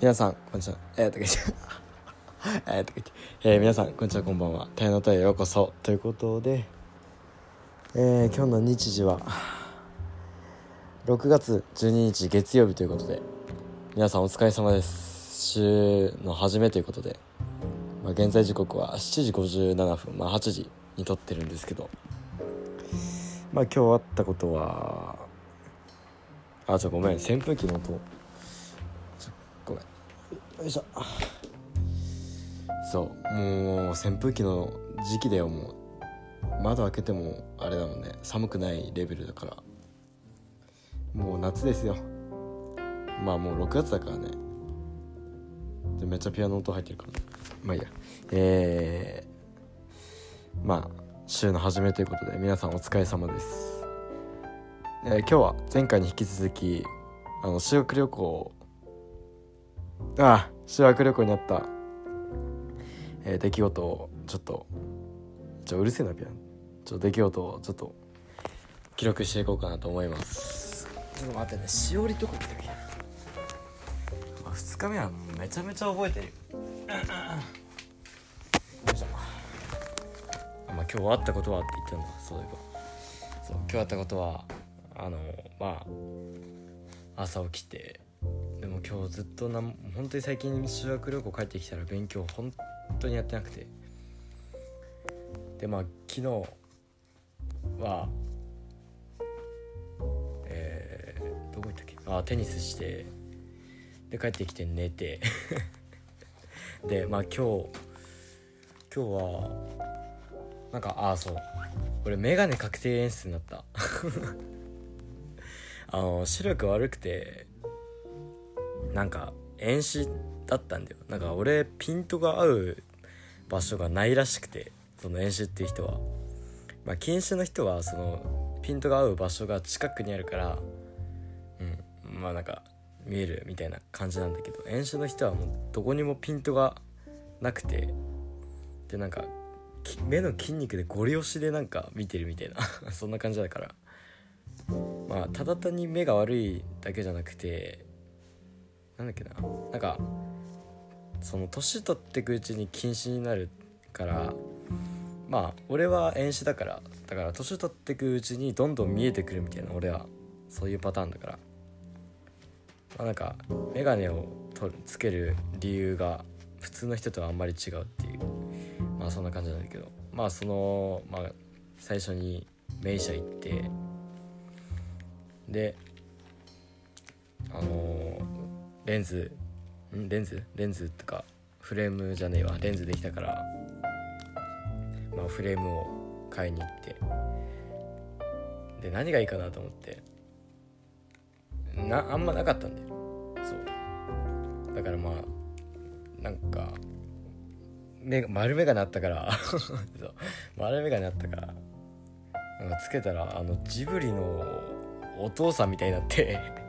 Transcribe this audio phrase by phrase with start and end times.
[0.00, 0.78] 皆さんこんにちは。
[0.96, 1.38] えー、とか言って。
[2.42, 3.02] えー、とか言って
[3.42, 4.64] えー、皆さんこんにちはこんばんは。
[4.68, 6.64] 太陽の塔へようこそということで
[7.94, 9.20] えー、今日の日時は
[11.04, 13.20] 6月12日月曜日ということで
[13.94, 15.52] 皆さんお疲れ様です。
[15.52, 17.20] 週の初めということで、
[18.02, 21.90] まあ、現在時刻は7時57分まあ8時に撮ってるんですけど
[23.52, 25.18] まあ今日あったことは
[26.66, 28.00] あちょごめん扇風機の音。
[30.60, 30.84] よいしょ。
[32.92, 34.70] そうもう扇風機の
[35.10, 35.48] 時期だよ。
[35.48, 35.74] も
[36.60, 38.12] う窓開けてもあれだもんね。
[38.22, 39.56] 寒くないレベルだから。
[41.14, 41.96] もう夏ですよ。
[43.24, 44.28] まあもう6月だからね。
[45.98, 47.12] でめっちゃピアノ音入ってるから
[47.64, 47.88] まあいいや。
[48.32, 50.88] えー、まあ
[51.26, 53.86] 週の初めということで皆さんお疲れ様です。
[55.06, 56.84] えー、今日は前回に引き続き
[57.42, 58.52] あの修学旅行
[60.18, 61.62] ああ修学旅行にあった、
[63.24, 64.66] えー、出来事をちょっと
[65.64, 66.32] ちょうるせえなピアノ。
[66.84, 67.94] ちょ出来事をちょっと
[68.96, 70.88] 記録していこうかなと思います。
[71.16, 72.68] ちょっと待ってねしおりとか見てみ
[74.44, 76.32] あ2日目はめちゃめちゃ覚えてるよ。
[78.92, 79.06] いしょ。
[80.68, 82.50] あまあ今日あったことはって言ったんだそういえば。
[83.46, 84.44] そう今日あったことは
[84.96, 85.18] あの
[85.58, 85.84] ま
[87.16, 88.00] あ朝起きて
[88.60, 92.52] でも今日ずっとな本当に最近修学旅行帰ってきたら勉強本
[92.98, 93.66] 当にやってなくて。
[95.58, 96.26] でまあ昨日
[97.78, 98.08] は
[100.46, 101.96] えー、どこ行ったっけ？
[102.06, 103.06] あテニスして
[104.10, 105.20] で帰ってきて寝て。
[106.88, 107.36] でまあ今日
[108.94, 109.50] 今日は
[110.72, 111.36] なんかああそう。
[112.04, 113.64] 俺メガネ確定演出になった。
[115.92, 117.46] あの視力悪くて
[118.94, 120.08] なんか遠視
[120.46, 120.96] だったんだよ。
[121.08, 122.82] なんか俺ピントが合う
[123.48, 125.98] 場所がないらしくてその遠視っていう人は。
[126.84, 130.58] まあ近視の人はそのピントが合う場所が近くにあるから
[131.60, 131.64] う
[132.16, 132.62] んまあなんか
[133.06, 136.76] 見えるみたいな感じなんだけど遠視の人はもうどこにもピントが
[137.40, 137.92] なくて
[138.88, 139.24] でなんか
[140.06, 142.56] 目の筋肉でゴリ押しでなんか見てるみたいな。
[142.92, 143.74] そんな感じだから。
[145.08, 147.84] まあただ単に目が悪いだけじゃなくて
[149.00, 149.30] なんだっけな。
[149.72, 149.98] なんか
[151.22, 153.48] その年取ってくうちに近視になる
[153.92, 154.34] から
[155.28, 160.06] まあ俺は遠視だからだから年取ってくうちにどんどん見えてくるみたいな俺は
[160.50, 161.38] そういうパターンだから。
[162.98, 163.36] まあなんか
[163.74, 166.24] 眼鏡をとつける理由が
[166.58, 168.18] 普通の人とはあんまり違うっていう。
[168.98, 169.88] まあそんな感じなんだけど。
[170.12, 171.32] まあそのまあ
[171.78, 172.46] 最初に
[172.82, 173.64] 名医者行って
[175.48, 175.74] で
[177.52, 178.39] あのー、
[178.90, 179.30] レンズ？
[179.94, 180.42] んレンズ？
[180.56, 181.24] レンズとか
[181.60, 182.58] フレームじゃねえわ。
[182.60, 183.40] レンズできたから。
[185.16, 185.86] まあフレームを
[186.28, 186.96] 買いに行って。
[188.82, 190.02] で何がいいかなと思って。
[191.76, 192.88] なあんまなかったんだよ。
[193.44, 193.54] そ
[194.72, 194.74] う。
[194.74, 195.14] だからまあ
[196.20, 196.72] なんか
[198.02, 199.30] 目丸眼鏡あったから。
[199.38, 199.60] そう。
[200.56, 201.54] 丸眼鏡あったから。
[202.58, 204.60] なんかつけたらあのジブリの
[205.16, 206.59] お父さんみたいになって。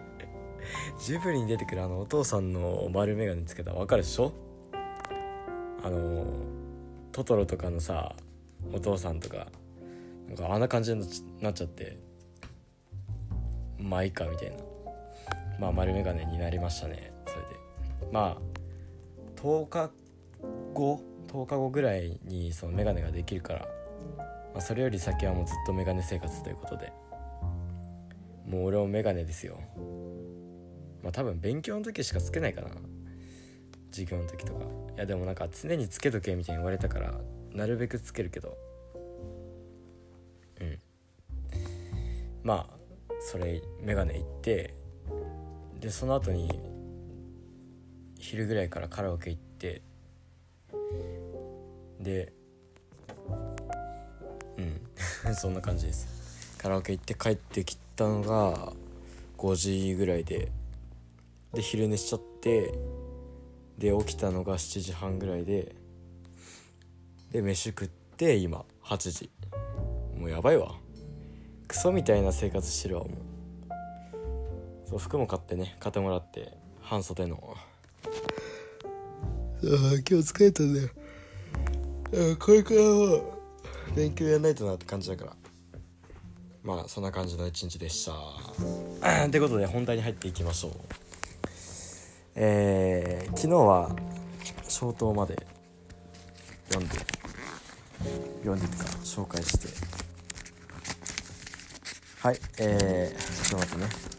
[1.00, 4.34] ジブリに出てくるあのお父さんの丸眼鏡つけたら分かるでしょ？
[5.84, 6.26] あの
[7.12, 8.16] トトロとかのさ
[8.72, 9.48] お父さんとか
[10.28, 11.06] なんかあんな感じに
[11.42, 11.98] なっちゃって
[13.78, 14.58] まあいいかみたいな。
[15.60, 17.12] まあ丸眼鏡になりましたね。
[17.28, 17.48] それで。
[18.12, 19.92] まあ10日
[20.74, 23.68] 後10日後ぐらいにその眼鏡ができるから、
[24.54, 26.92] まあ、それより先はもうずっと眼鏡生活ということで。
[28.48, 29.60] もう俺もメガネですよ。
[31.04, 32.70] まあ多分勉強の時しかつけないかな。
[33.92, 34.66] 授業の時とか。
[34.96, 37.20] いやでもなんか常につけとけみたいに言われたから
[37.54, 38.58] なるべくつけるけど。
[40.60, 40.80] うん。
[42.44, 44.74] まあそれメガネ行って
[45.80, 46.60] でその後に
[48.20, 49.82] 昼ぐらいからカラオケ行って
[52.00, 52.34] で
[54.58, 54.82] うん。
[55.36, 56.58] そんな感じです。
[56.58, 58.74] カラオケ行って帰ってきたのが
[59.38, 60.52] 5時ぐらいで。
[61.54, 62.74] で昼寝しちゃって
[63.78, 65.76] で起きたのが7時半ぐらいで
[67.32, 69.32] で飯食って今8時。
[70.18, 70.76] もうやばいわ。
[71.68, 74.90] クソみたいな生活してるわもう。
[74.90, 77.56] そう服も買ってね買ってもらって半袖の。
[77.56, 77.72] あ
[78.04, 78.10] あ
[79.64, 80.90] 今日疲れたね。
[82.38, 83.22] これからは
[83.96, 85.36] 勉強やんないとなって感じだから。
[86.64, 88.14] まあそんな感じの一日でした。
[89.26, 90.72] ってことで本題に入っていきましょう
[92.36, 93.96] えー、昨日は
[94.64, 95.46] 消灯まで
[96.70, 96.96] 読んで
[98.44, 99.68] 読んでか紹介して。
[102.22, 104.12] はいえー、ちょっと待ってね。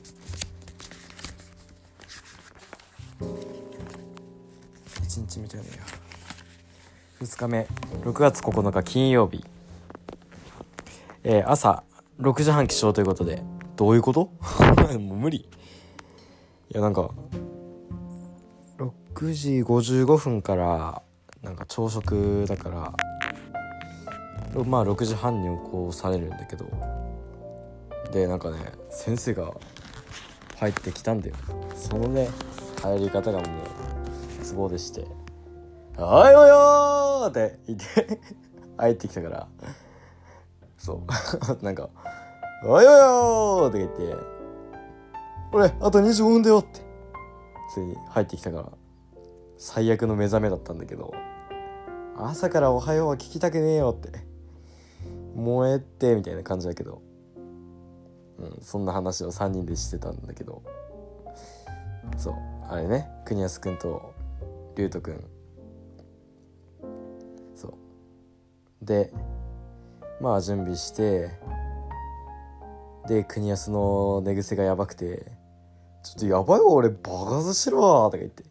[5.02, 5.70] 1日見たよね
[7.20, 7.68] 2日目。
[8.02, 9.44] 6月9日金曜日。
[11.22, 11.84] えー、朝
[12.20, 13.42] 6時半起床ということで。
[13.76, 14.30] どういうこと？
[14.98, 15.38] もう無理。
[15.38, 15.46] い
[16.70, 17.10] やなんか
[19.22, 21.00] 6時55分から
[21.42, 26.66] なんか朝食だからまあ6時半に起こされるんだけど。
[28.12, 28.58] でなんかね
[28.90, 29.54] 先生が
[30.58, 31.36] 入ってきたんだよ。
[31.76, 32.28] そのね
[32.82, 35.06] 入り方がもうツボでして
[35.96, 38.20] 「おいおいよ!」って言って
[38.76, 39.48] 入ってきたから。
[40.76, 41.02] そう。
[41.64, 41.88] なんか
[42.66, 44.16] 「おいおいよ!」って言って
[45.54, 46.80] 「俺あと25分だよ!」って。
[47.72, 48.81] ついに入ってきたから。
[49.64, 51.14] 最悪の目覚めだったんだけど
[52.16, 54.10] 朝から「おはよう」は聞きたくねえよって
[55.36, 57.00] 燃えてみたいな感じだけど、
[58.40, 60.62] うん、そんな話を3人でしてたんだけど
[62.16, 62.34] そう
[62.68, 64.12] あれね国安くんと
[64.74, 65.24] 龍斗くん。
[67.54, 68.84] そう。
[68.84, 69.12] で
[70.20, 71.30] まあ準備して
[73.06, 75.24] で国安の寝癖がやばくて
[76.02, 78.42] 「ちょっとやばいわ俺バカずしろわ」とか言って。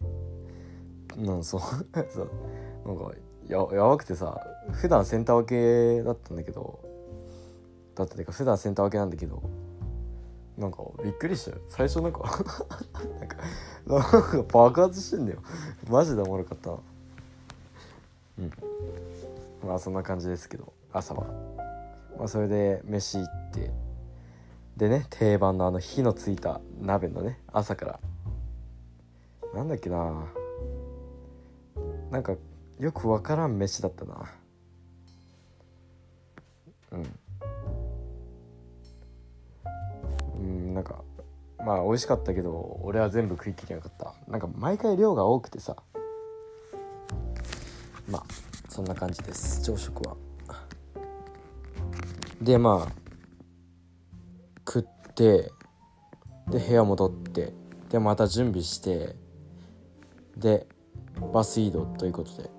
[1.17, 1.61] うんそう
[2.09, 2.29] そう。
[2.85, 3.11] なんか
[3.47, 4.39] ややばくてさ
[4.71, 5.45] 普段センター分
[5.99, 6.79] けだったんだけど
[7.95, 9.41] だったてか普段センター分けなんだけど
[10.57, 11.57] なんかびっくりしたよ。
[11.69, 12.19] 最初なんか
[13.19, 13.37] なんか
[13.87, 15.39] なんか爆発してんだよ。
[15.89, 16.73] マジでおもろかったう
[18.41, 18.51] ん。
[19.67, 21.25] まあそんな感じですけど朝は。
[22.17, 23.71] まあそれで飯行って
[24.77, 27.99] でね定番のあの火のついた鍋のね朝から。
[29.53, 30.25] なんだっけな
[32.11, 32.35] なんか
[32.77, 34.29] よくわからん飯だったな。
[36.91, 37.19] うん。
[40.35, 41.03] うんなんか
[41.65, 44.13] まあ美味しかったけど俺は全部食い切れなかった。
[44.27, 45.77] なんか毎回量が多くてさ。
[48.09, 48.25] まあ
[48.67, 49.61] そんな感じです。
[49.61, 50.17] 朝食は。
[52.41, 52.91] でまあ
[54.67, 55.51] 食って
[56.49, 57.53] で部屋戻って
[57.89, 59.15] でまた準備して
[60.35, 60.67] で
[61.33, 62.49] バス移動ということで、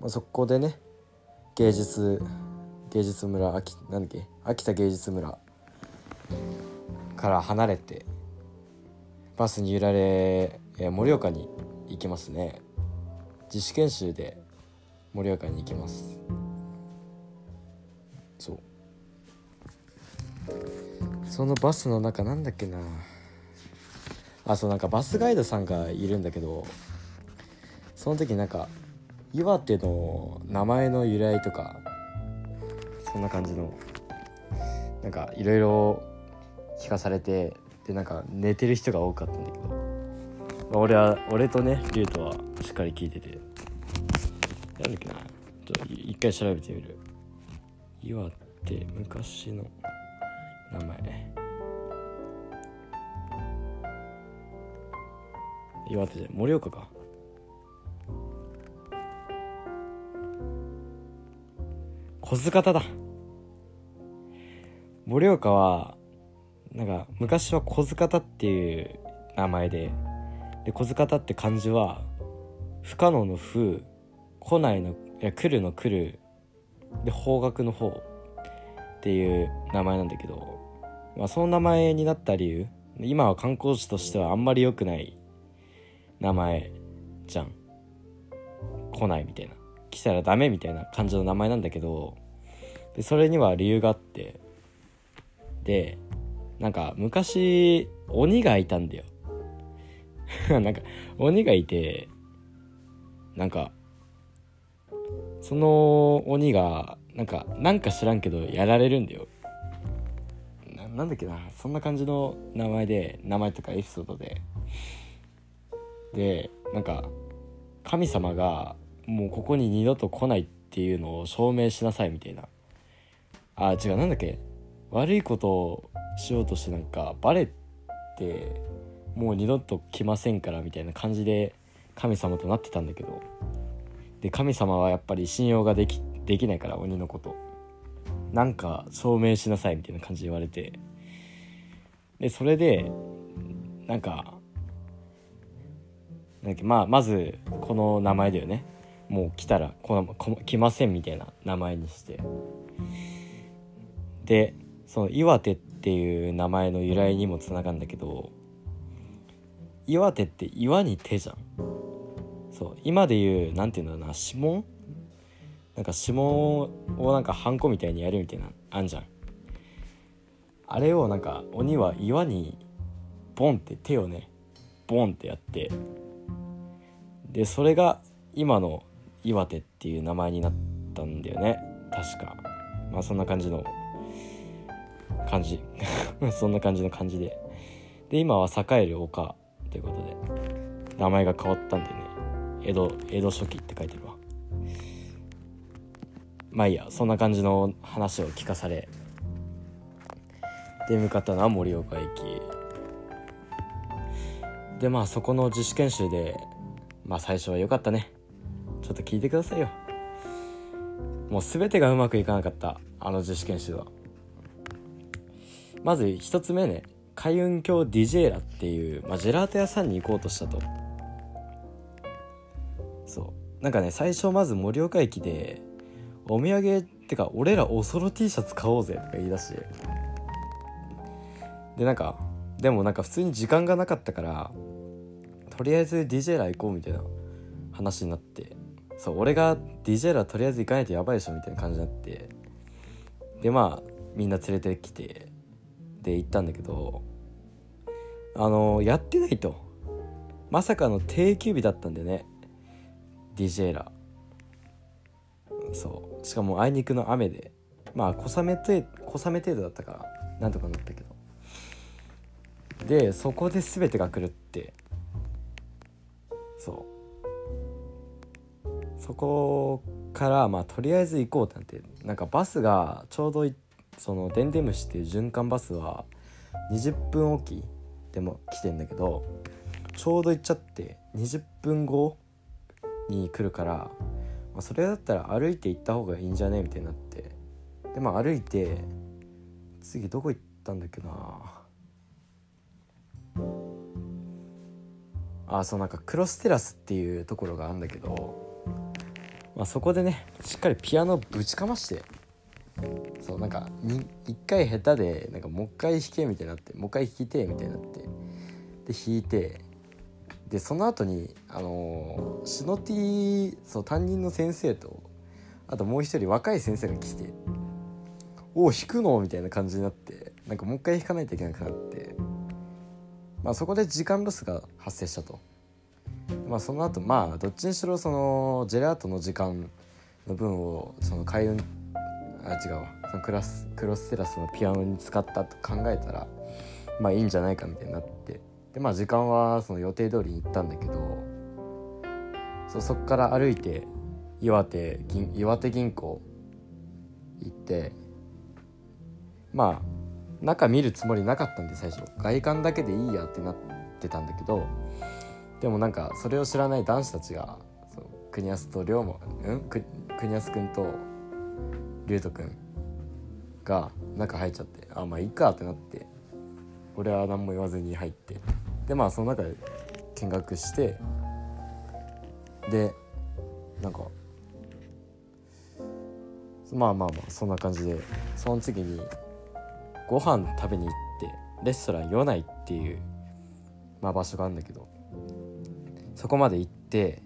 [0.00, 0.78] まあ、そこでね
[1.56, 2.22] 芸術
[2.90, 4.26] 芸術村秋なんだっけ？
[4.44, 5.38] 秋田芸術村
[7.16, 8.04] から離れて
[9.36, 11.48] バスに揺られ盛岡に
[11.88, 12.60] 行きますね。
[13.52, 14.36] 自主研修で
[15.12, 16.18] 盛岡に行きます。
[18.38, 18.58] そう。
[21.26, 22.78] そのバスの中なんだっけな。
[24.44, 26.66] あそうなんかバスガイドさんがいるんだけど
[27.94, 28.68] その時なんか
[29.32, 31.76] 岩手の名前の由来とか
[33.12, 33.72] そんな感じの
[35.02, 36.02] なんかいろいろ
[36.80, 37.54] 聞かされて
[37.86, 39.76] でなんか寝てる人が多かったんだけど、ま
[40.74, 43.38] あ、俺は俺とねリュウトはしっかり聞いてて
[44.80, 46.98] なんだっけなちょっと一回調べてみる。
[48.04, 48.28] 岩
[48.66, 49.64] 手昔の
[50.72, 51.31] 名前。
[55.92, 56.88] 岩手じゃ盛岡か。
[62.22, 62.82] 小塚田だ。
[65.04, 65.98] 盛岡は
[66.72, 69.00] なんか昔は小塚田っていう
[69.36, 69.90] 名前で
[70.64, 72.02] で小塚田って漢字は
[72.82, 73.84] 不可能の不
[74.40, 76.20] 来ないのいや来るの来る
[77.04, 80.58] で方角の方っていう名前なんだけど、
[81.18, 82.66] まあ、その名前になった理由
[82.98, 85.18] 今は観光地としてはあんまり良くない
[86.22, 86.70] 名前
[87.26, 87.52] じゃん。
[88.92, 89.54] 来ないみたいな。
[89.90, 92.16] 来たらダメみたいな感じの名前なんだけど
[92.96, 94.40] でそれには理由があって。
[95.64, 95.98] で
[96.60, 99.04] なんか昔鬼がいたんだよ。
[100.60, 100.80] なんか
[101.18, 102.08] 鬼がいて
[103.34, 103.72] なんか
[105.40, 109.26] その鬼がなんかなんか知らんけどやられるんだよ。
[110.94, 111.36] なんだっけな。
[111.56, 114.40] そんな感じの名前で名前とかエピソードで。
[116.14, 117.04] でなんか
[117.84, 118.76] 神様が
[119.06, 122.48] もうここに二度と来ないっていうのを証明しなさいみたいな。
[123.54, 124.38] あ違うなんだっけ？
[124.90, 127.52] 悪いことをしようとしてなんかバレ
[128.18, 128.60] て
[129.14, 131.54] もう二度と来ませんからみたいな感じで
[131.94, 133.20] 神様となってたんだけど。
[134.20, 137.34] で神様はやっぱり信用ができできないから鬼のこと。
[138.32, 140.72] なんか証明しなさいみたいな感じで言われて。
[142.20, 142.90] でそれで
[143.86, 144.34] なんか
[146.44, 148.64] だっけまあまずこの名前だよね。
[149.08, 152.20] もう来たらこのこ来ませんみたいな名前にして。
[154.24, 154.54] で
[154.86, 158.30] その岩手っていう名前の由来にもつながるんだけど
[159.86, 161.36] 岩手って岩に手じゃん。
[162.52, 164.64] そう今で言う何て言うんだろうな指紋？
[165.74, 166.60] なんか指紋
[166.98, 169.04] をなんかハンコみたいにやるみたいなあんじゃん。
[170.66, 172.58] あれをなんか鬼は岩に
[173.34, 174.28] ボンって手をね
[174.86, 175.70] ボンってやって
[177.32, 178.00] でそれが
[178.34, 178.82] 今の
[179.24, 180.52] 岩手っていう名前になっ
[180.94, 181.58] たんだよね。
[181.90, 182.36] 確か。
[182.90, 183.64] まあそんな感じの
[185.28, 185.60] 感じ。
[186.32, 187.36] そんな感じの感じで。
[188.10, 189.34] で今は栄える丘
[189.70, 191.96] ということで名前が変わったんでね。
[192.64, 194.14] 江戸江戸初期って書いてるわ。
[196.50, 196.86] まあいいや。
[196.90, 198.88] そんな感じの話を聞かされ
[200.88, 202.06] で向かったのは盛岡駅。
[204.80, 206.36] でまあそこの自主研修で
[207.04, 208.12] まあ最初は良かったね。
[208.82, 209.68] ちょっと聞いてくださいよ。
[211.30, 213.86] もう全てがうまくいかなかったあの自主研修は。
[215.82, 216.82] まず1つ目ね
[217.14, 220.60] 海運橋ディジェーラっていう、まあ、ジェラート屋さんに行こうとしたと。
[223.06, 223.62] そう。
[223.62, 225.62] なんかね最初まず盛岡駅で
[226.28, 229.66] お土産ってか俺らおそろ T シャツ買おうぜとか言い出して。
[231.78, 232.18] でなんか
[232.58, 234.50] でもなんか普通に時間がなかったから
[235.56, 237.00] とりあえず DJ ら行こうみたいな
[237.72, 238.56] 話になって。
[238.96, 242.28] そう俺が DJ らとりあえず行かないとやばいでしょみたいな感じになって。
[243.42, 245.28] でまあみんな連れてきて。
[246.00, 247.02] で行ったんだけど。
[248.34, 249.54] あのやってないと。
[250.50, 252.24] まさかの定休日だったんでね。
[253.36, 253.92] DJ ら
[255.72, 256.26] そう。
[256.26, 257.52] しかもあいにくの雨で。
[257.94, 262.86] まあ小雨程小雨程度だったからなんとかなったけど。
[262.86, 264.72] でそこで全てが狂って。
[266.64, 266.86] そ
[268.64, 269.00] う。
[269.00, 272.06] そこからまあとりあえず行こうってなって。
[272.06, 273.50] なんかバスがちょうど
[273.98, 276.04] そのでんで虫っていう循環バスは
[276.72, 277.62] 20分おき
[278.12, 279.24] でも来てんだけど
[279.96, 282.16] ちょうど行っちゃって20分後
[283.08, 283.90] に来るから
[284.52, 287.30] まあ、それだったら歩いて行った方がいいんじゃねみたいになって。
[287.94, 288.78] でまあ歩いて
[289.80, 291.62] 次どこ行ったんだっけな。
[295.58, 298.64] あそうなんかクロステラスっていうところがあるんだけど、
[299.54, 302.02] まあ、そこでねしっかりピアノぶちかまして
[303.20, 304.06] そうなんか1
[304.46, 309.60] 回下手でなんかもう一回弾けみたいになってもう一回弾きてみたいになってで弾いて
[310.48, 315.02] でその後にあのシノティそう担任の先生と
[315.68, 317.34] あともう一人若い先生が来て
[318.54, 322.16] 「おお弾くの?」みたいな感じになってなんかもう一回弾かないといけなくなって
[323.42, 325.38] まあそこで時間ロスが発生したと。
[326.48, 329.70] まあその後まあどっちにしろそのジェラートの時間
[330.26, 331.58] の分をその開運
[332.44, 332.86] あ違うわ。
[333.10, 336.26] そのクラスクロステラスのピアノに使ったと考えたら
[337.00, 338.40] まあいいんじゃないかみたいになって。
[338.72, 341.22] でまあ時間はその予定通りに行ったんだけど
[342.68, 343.86] そそっから歩いて
[344.40, 346.20] 岩手銀岩手銀行
[347.40, 347.92] 行って
[349.52, 350.01] まあ
[350.42, 352.02] 中見るつもりなかったんで最初。
[352.18, 353.56] 外観だけでいいやってなっ
[354.00, 354.66] てたんだけど
[355.60, 357.56] でもなんかそれを知らない男子たちが
[358.32, 359.60] 国安と龍馬うん？
[360.18, 360.86] 国安君と
[362.06, 362.50] 龍斗君
[363.64, 366.04] が中入っちゃってあまあいいかってなって
[366.96, 368.36] 俺は何も言わずに入って
[368.88, 369.54] でまあその中で
[370.16, 370.96] 見学して
[372.70, 372.92] で
[373.80, 374.00] なんか
[376.72, 378.00] まあまあまあそんな感じで
[378.34, 379.00] その次に
[380.08, 382.98] ご飯食べに行ってレストランヨナイっていう、
[384.00, 384.88] まあ、場所があるんだけど
[386.14, 387.22] そこまで行って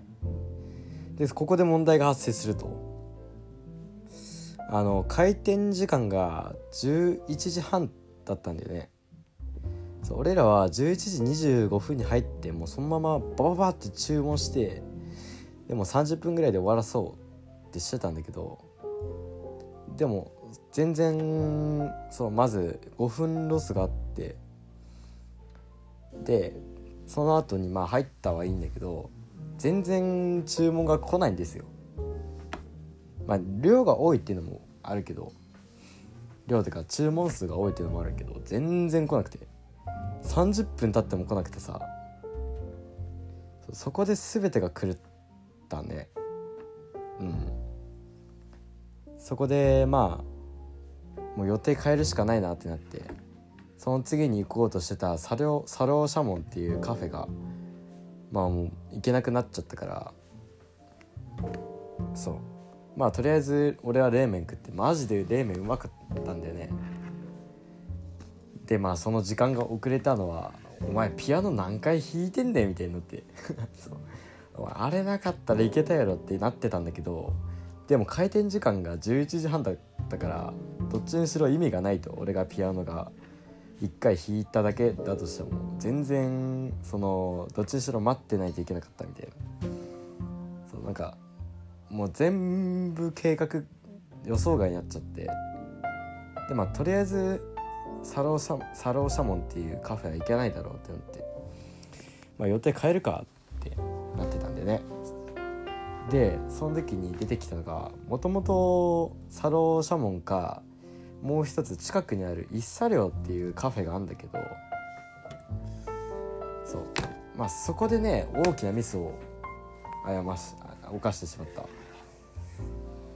[1.14, 2.86] でここで問題が発生すると。
[4.68, 7.90] あの開店時間が11時半
[8.24, 8.90] だったんだよね。
[10.02, 10.70] そう俺らは11
[11.34, 14.82] 時25分に入ってもうそのままバババって注文して
[15.68, 17.16] でも30分ぐらいで終わらそ
[17.64, 18.60] うってしてたんだけど
[19.96, 20.30] でも
[20.76, 24.36] 全然そうまず5分ロスがあって
[26.22, 26.54] で
[27.06, 29.08] その後にまあ入ったはいいんだけど
[29.56, 31.64] 全然注文が来ないんですよ。
[33.26, 35.32] まあ量が多いっていうのもあるけど
[36.46, 39.38] 量っていうか注文数が多いっていうのもあるけど全然来なくて。
[40.24, 41.80] 30分経っても来なくてさ
[43.72, 44.96] そこで全てが狂っ
[45.70, 46.10] たね。
[47.18, 47.34] うん。
[49.16, 50.35] そこでまあ
[51.36, 53.02] もう予定変えるしかないなってなって
[53.78, 57.28] その次に行こうとしてたサロサローシャモンっていうカフェが
[58.32, 60.12] まあもう行けなくなっちゃったから
[62.14, 62.34] そう。
[62.96, 66.70] まあとりあえず俺は冷麺食ってマジで冷麺うまかったんだよね。
[68.64, 70.54] でまあその時間が遅れたのは
[70.88, 73.24] 「お前ピアノ何回弾いてんだよ」みたいになって。
[73.78, 73.96] そう。
[74.72, 77.34] あれなかったらいけたやろってなってたんだけど
[77.88, 79.78] でも開店時間が11時半だっ
[80.08, 80.54] たから
[80.90, 83.10] どっちにしろ意味がないと俺がピアノが
[83.82, 89.32] 1回弾いただけだとしても全然そのどっちにしろ待ってないといけなかったみたいな
[90.70, 91.16] そうなんか
[91.90, 93.48] もう全部計画
[94.24, 95.28] 予想外になっちゃって
[96.48, 97.42] でまあとりあえず
[98.02, 101.24] サローシャサローシャモンっていうカフェは行けないだろうってなって、
[102.38, 103.24] まあ、予定変えるか
[103.60, 103.76] って
[104.16, 104.80] なってたんでね。
[106.10, 110.62] でその時に出てきたのがもともとサローシャモンか
[111.22, 114.38] もう一つ近くにある一茶寮っていうカフェがあるんだけど
[116.64, 116.82] そう。
[117.36, 119.12] まあそこでね大きなミスを
[120.06, 120.54] 誤し
[120.90, 121.64] 犯してしまった。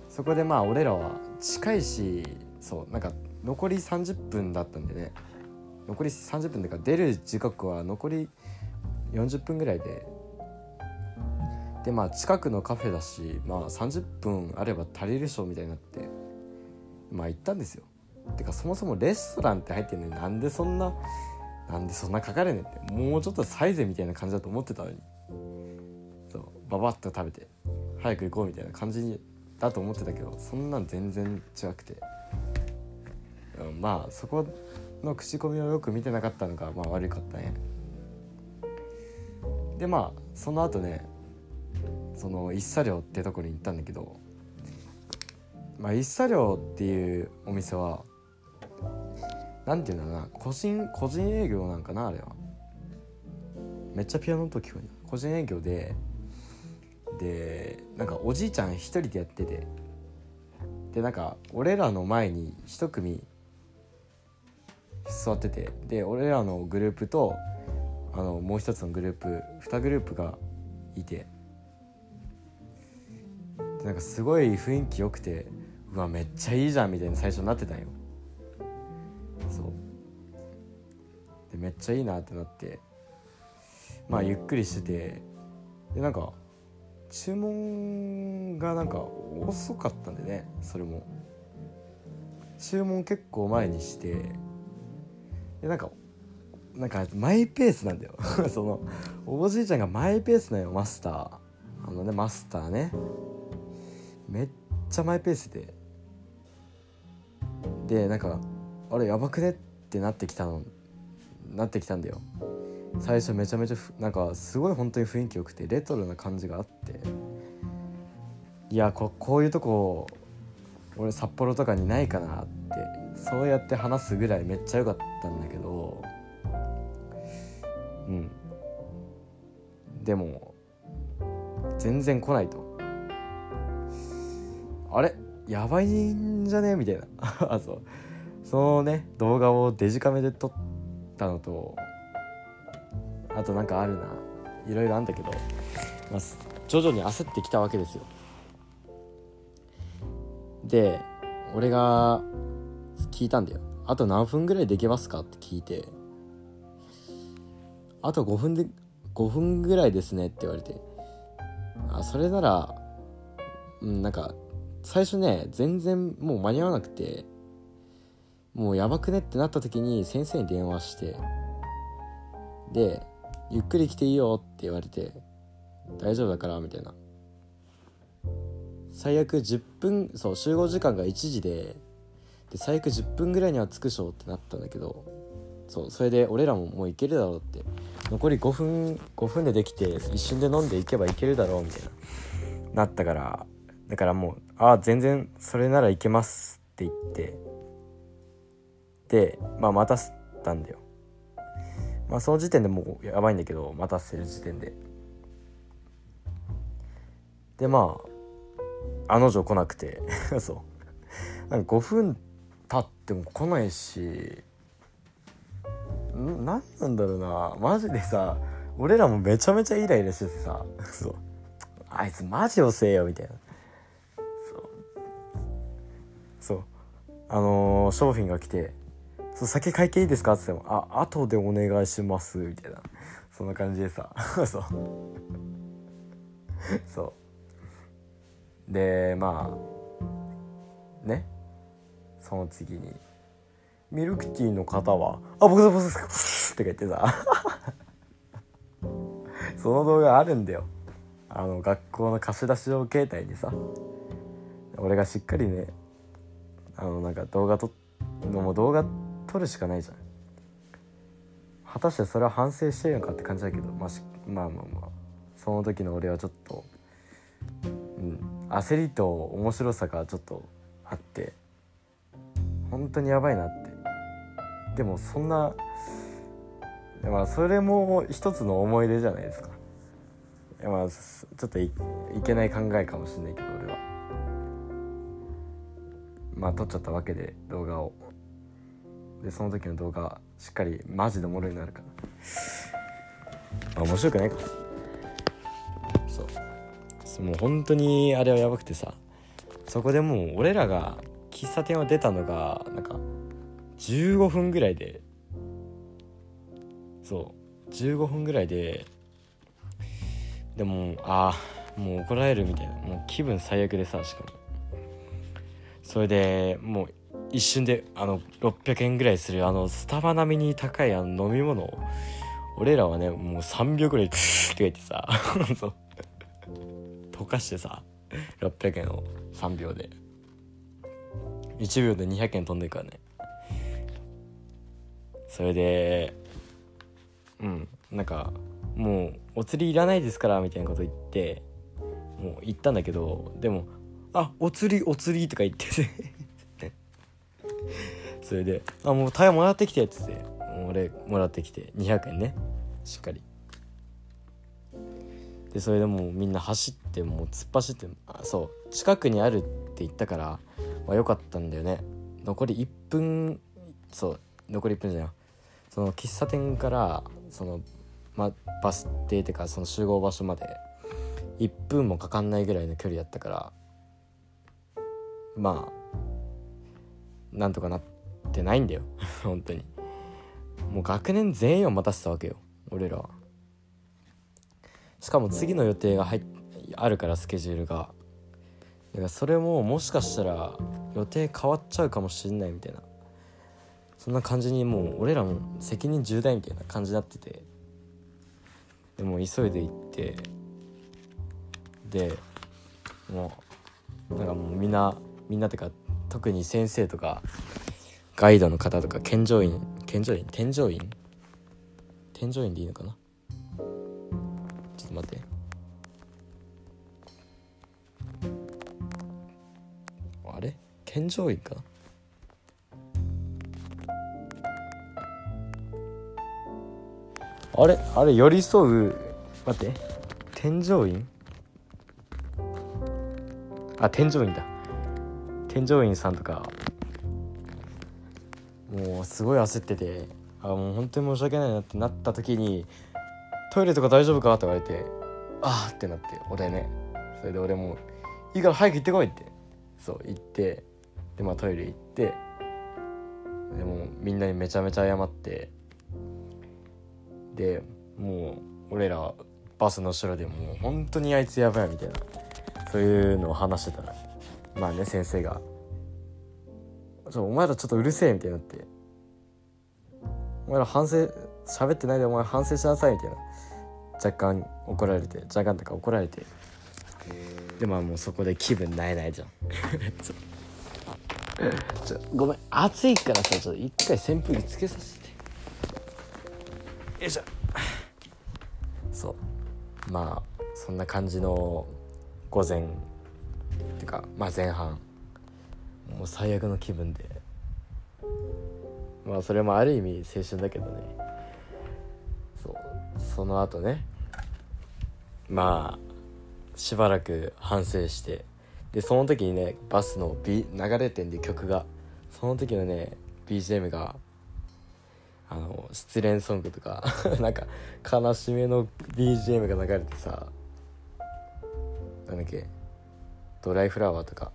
[0.09, 2.25] そこでまあ俺らは近いし
[2.61, 3.13] そうなんか
[3.45, 5.13] 残り30分だったんでね。
[5.89, 8.29] 残り30分でか出る時刻は残り
[9.13, 10.07] 40分ぐらいで。
[11.85, 16.01] でまあ近くのカフェだしまあ30分あれば足りるでしょうみたいになって
[17.11, 17.85] まあ行ったんですよ。
[18.33, 20.93] てかそもそもレストランって入ってんのになんでそんな
[21.69, 24.97] なんでそんな書かれねえってもうちょっとサイズみたいな感じだと思ってたのに。
[26.31, 27.49] そうババッと食べて
[28.01, 29.21] 早く行こうみたいな感じ
[29.59, 31.97] だと思ってたけどそんなん全然違くて、
[33.59, 34.47] うん、まあそこ
[35.03, 37.55] の口コミをよく見てなかったのがまあ悪かったね。
[39.79, 41.07] でまあその後ね
[42.15, 44.21] その一茶寮ってとこに行ったんだけど
[45.79, 48.05] まあ一茶寮っていうお店は
[49.67, 52.35] 何て言うんだろうな個人個人営業なんかなあれは。
[53.95, 55.95] めっちゃピアノの音聞こえる個人営業で
[57.19, 59.67] でなんかおじいちゃん一人でやってて。
[60.93, 63.23] でなんか俺らの前に一組
[65.07, 65.71] 座ってて。
[65.87, 67.37] で俺らのグループと
[68.13, 70.37] あのもう一つのグループ2グループが
[70.97, 71.27] いて。
[73.79, 75.47] でなんかすごい雰囲気良くて
[75.93, 77.87] うわめっちゃいいじゃんみたいな最初なってたんよ。
[81.51, 82.81] でめっちゃいいなってなって。
[84.09, 85.23] まあゆっくりしてて。
[85.95, 86.33] でなんか
[87.11, 89.05] 注文がなんか
[89.47, 91.03] 遅かったんでねそれも。
[92.59, 94.15] 注文結構前にして。
[95.61, 95.91] でなんか
[96.75, 98.15] なんかマイペースなんだよ。
[98.49, 98.81] その
[99.27, 101.89] おじいちゃんがマイペースなよマスター。
[101.89, 102.93] あのねマスターね。
[104.29, 104.49] めっ
[104.89, 105.75] ちゃマイペースで
[107.87, 108.41] でなんか
[108.91, 109.53] あれやばくねっ
[109.89, 110.63] てなってきたの
[111.55, 112.21] なってきたんだよ。
[112.99, 117.01] 最初めちゃめちゃなんかすごい本当に雰囲気よくてレトロな感じがあって。
[118.71, 120.07] いやここういうとこ
[120.97, 122.51] 俺札幌とかにないかなって
[123.17, 126.03] そうやって話すぐらいめっちゃ良かったんだけど。
[128.09, 128.31] うん。
[130.03, 130.55] でも
[131.79, 132.79] 全然来ないと。
[134.93, 135.15] あれ？
[135.47, 136.77] やばいんじゃね？
[136.77, 137.07] みたいな。
[137.21, 137.83] あ そう。
[138.45, 139.07] そのね。
[139.19, 140.70] 動画をデジカメで撮って
[141.21, 141.77] たのと
[143.37, 144.07] あとなんかあるな。
[144.67, 145.31] いろいろあんだけど、
[146.11, 146.21] まあ、
[146.69, 148.03] 徐々に焦ってきたわけですよ。
[150.65, 151.01] で
[151.55, 152.21] 俺が
[153.11, 153.61] 聞いたんだよ。
[153.87, 155.85] あと何分ぐらいできますかって聞いて
[158.03, 158.67] あと5分で
[159.15, 160.81] 5分ぐらいですねって言われて。
[161.91, 162.75] あそれなら
[163.81, 164.35] うんなんか
[164.83, 167.25] 最初ね全然もう間に合わなくて
[168.55, 171.17] もうやばくねってなった時に先生に電話して
[172.73, 173.03] で
[173.51, 175.13] ゆっくり来ていいよって言われて
[175.99, 176.95] 大丈夫だからみたいな。
[178.93, 181.77] 最悪10分そう集合時間が1時で
[182.51, 185.05] で最悪10分ぐらいには着くしょってなったんだけど
[185.69, 187.65] そうそれで俺らももう行けるだろうって。
[188.11, 191.91] 残り5分5分でできて一瞬で飲んでいけばいけるだろうみたいな。
[192.75, 193.47] なったから
[193.89, 197.39] だからもうああ全然それならいけますって言って
[199.11, 200.79] でまあ待たせたんだよ。
[202.09, 204.73] まあその時点でもうやばいんだけど待たせる時点で。
[207.59, 207.99] でま
[209.09, 210.01] ああの女来なくて。
[210.41, 210.63] そ
[211.49, 211.51] う。
[211.51, 212.17] なんか5分
[212.69, 214.45] 経っても来ないし。
[216.15, 217.57] 何なんだろうな。
[217.59, 218.39] マジでさ
[218.79, 220.65] 俺らもめちゃめちゃイライラしててさ。
[220.85, 221.15] そう。
[221.91, 223.33] あいつマジ遅えよみたいな。
[224.49, 224.69] そう。
[226.39, 226.65] そう。
[227.29, 228.73] あのー、商品が来て。
[229.41, 232.83] そう酒会計いいですか?」っつっても「あ後でお願いします」みたいな。
[233.33, 234.11] そんな感じでさ。
[234.47, 234.65] そう。
[236.87, 237.15] そ
[238.69, 238.73] う。
[238.73, 241.25] でまあね。
[242.21, 242.95] その次に
[243.91, 247.03] 「ミルクティーの方はあ僕だ僕です」って言ってさ。
[249.57, 250.65] その動画あるんだよ。
[251.31, 253.51] あの学校の貸し出し用携帯にさ。
[254.77, 255.67] 俺がしっかりね
[256.77, 257.73] あのなんか動画撮
[258.31, 259.97] のも動画って撮るしかないじゃん。
[261.65, 263.91] 果たしてそれは反省してるのかって感じだけど、まあ、
[264.27, 264.89] まあまあまあ
[265.37, 266.65] その時の俺はちょっと、
[267.65, 270.43] うん、焦りと面白さがちょっと
[270.85, 271.33] あって
[272.73, 273.71] 本当にやばいなって。
[274.79, 275.55] でもそんな
[277.05, 279.49] まあそれも一つの思い出じゃないですか。
[280.65, 281.71] まあちょっとい
[282.25, 283.79] けない考えかもしれないけど俺は。
[286.35, 287.93] まあ撮っちゃったわけで動画を。
[289.23, 291.85] でその時の動画しっかりマジでおもろいのあるから。
[293.77, 294.37] あ面白くないか。
[296.09, 296.23] そ
[297.21, 297.23] う。
[297.23, 298.95] もう本当にあれはやばくてさ。
[299.67, 300.99] そこでもう俺らが
[301.31, 302.97] 喫茶店を出たのがなんか
[303.79, 305.01] 15分ぐらいで。
[307.03, 307.35] そ
[307.69, 307.71] う。
[307.71, 308.87] 15分ぐらいで。
[310.57, 311.35] でもあ
[311.77, 312.73] あもう怒られるみたいな。
[312.75, 314.29] もう気分最悪でさしかも。
[315.83, 316.95] それでもう
[317.33, 321.79] 一瞬であの600円ぐらいするあのスタバ並みに高いあの飲み物を
[322.57, 325.07] 俺らはねもう3秒ぐらいクーって言ってさ
[327.13, 327.83] 溶かしてさ
[328.41, 329.89] 600円を3秒で。
[331.61, 333.01] 1秒で200円飛んでるからね。
[335.29, 336.15] それで
[337.39, 338.33] うんなんか
[338.75, 341.43] もうお釣りいらないですからみたいなこと言って
[342.19, 343.67] もう言ったんだけどでも
[344.13, 345.67] 「あお釣りお釣り」とか言って。
[348.23, 350.41] それで「あもうタイヤもらってきて」っつって。
[350.69, 351.73] 俺もらってきて。
[351.77, 352.35] 200円ね。
[352.85, 353.21] しっかり。
[355.53, 358.71] でそれでもうみんな走ってもう突っ走ってあそう。
[358.71, 360.39] 近くにあるって言ったから、
[360.87, 361.83] まあ、よかったんだよね。
[362.25, 363.41] 残り1分
[363.91, 364.21] そう。
[364.49, 365.11] 残り1分じゃない。
[365.71, 367.61] その喫茶店からその、
[368.15, 370.47] ま、バス停っていうかその集合場所まで
[371.39, 373.53] 1分もかかんないぐらいの距離だったから。
[375.37, 375.80] まあ
[377.33, 377.83] なんとかなっ
[378.33, 378.83] てないんだよ。
[379.23, 379.65] 本当に。
[380.71, 382.37] もう学年全員を待たせたわけよ。
[382.71, 383.11] 俺らは。
[385.01, 386.23] しかも次の予定が入
[386.77, 387.91] あるからスケジュールが。
[388.93, 390.57] だからそれももしかしたら
[390.95, 392.83] 予定変わっちゃうかもしれないみたいな。
[393.99, 397.43] そんな感じにもう俺らも責任重大みたいな感じになってて。
[398.97, 400.17] でも急いで行って。
[401.89, 402.17] で
[403.13, 403.33] も
[404.11, 404.97] うなんかもうみんな
[405.29, 405.71] みんなってか
[406.11, 407.23] 特に先生とか
[408.17, 410.27] ガイドの方とか健常員健常員？
[410.31, 410.91] 添乗員？
[412.13, 412.95] 添乗員でいいのかな？
[414.77, 415.23] ちょっと待って。
[420.27, 420.55] あれ？
[420.85, 421.57] 健常員か
[427.57, 427.79] あれ？
[427.97, 428.95] あれ寄り添う？
[429.47, 429.81] 待って。
[430.35, 431.09] 添乗員？
[433.79, 434.45] あ添乗員だ。
[435.53, 436.43] 添乗員さんとか
[438.73, 440.07] もうすごい焦ってて
[440.43, 442.65] あもう本当に申し訳ないなってなった時に
[443.53, 444.85] 「トイレとか大丈夫か?」って言われて
[445.43, 446.71] 「ああ」ってなって俺ね
[447.21, 447.77] それで俺も
[448.35, 449.25] 「いいから早く行ってこい」って
[449.79, 450.63] そう行って
[451.17, 452.15] でまあトイレ行って
[453.59, 455.51] でもみんなにめちゃめちゃ謝って
[457.35, 457.63] で
[457.99, 458.37] も
[458.71, 459.13] う俺ら
[459.59, 461.95] バスの後ろでもう本当にあいつやばいみたいな
[462.71, 463.95] そういうのを話してたら
[464.61, 465.41] まあね先生が
[467.11, 468.65] 「ちょお前らちょっとうるせえ」みたいになって
[470.47, 471.09] 「お前ら反省
[471.47, 473.17] 喋ってないでお前反省しなさい」みたいな。
[474.03, 476.25] 若干怒られて若干とか怒られて。
[477.59, 479.29] でまあもうそこで気分ないないじゃん。
[480.03, 480.15] ちょ
[481.85, 485.09] ちょごめん暑いからさちょっと一回扇風機つけさせて。
[487.01, 487.23] よいしょ。
[488.93, 489.93] そう。
[489.93, 491.67] まあそんな感じの
[492.31, 492.67] 午前
[493.81, 494.79] ていうかまあ前半。
[495.99, 497.05] もう最悪の気分で。
[499.05, 500.73] まあそれもある意味青春だけどね。
[502.43, 502.55] そう。
[503.01, 503.85] その後ね。
[505.29, 508.25] まあしばらく反省して。
[508.73, 511.65] でその時にねバスの、B、流れてんで曲が。
[512.13, 512.93] その時のね
[513.27, 513.97] BGM が
[515.29, 516.85] あの失恋ソングとか。
[517.19, 517.47] なんか
[517.91, 520.27] 悲しめの BGM が流れてさ。
[522.07, 522.60] なんだっけ？
[523.43, 524.33] ドライフラワーとか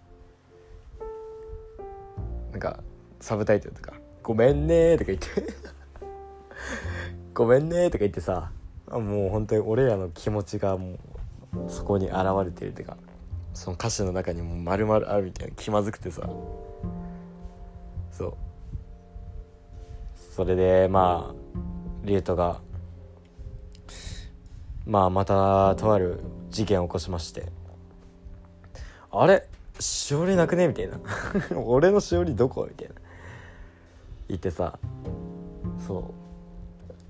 [2.52, 2.84] なんか
[3.20, 5.28] サブタイトルとかごめんね」とか言って
[7.34, 8.52] 「ごめんね」とか言ってさ
[8.88, 12.98] もう本当に俺らの気持ちがもうそこに現れてるっていうか
[13.54, 16.30] その歌詞の中にも丸々あるみたいな気まずくてさ
[18.12, 18.34] そう。
[20.36, 21.36] それでまあ
[22.04, 22.60] リュウトが
[24.86, 27.52] まあまたとある事件を起こしまして
[29.22, 29.48] あれ？
[29.80, 30.68] しおりなくね？
[30.68, 31.00] みたいな。
[31.66, 32.66] 俺のしおりどこ？
[32.70, 32.96] みたいな。
[34.28, 34.80] 言ってさ
[35.86, 36.14] そ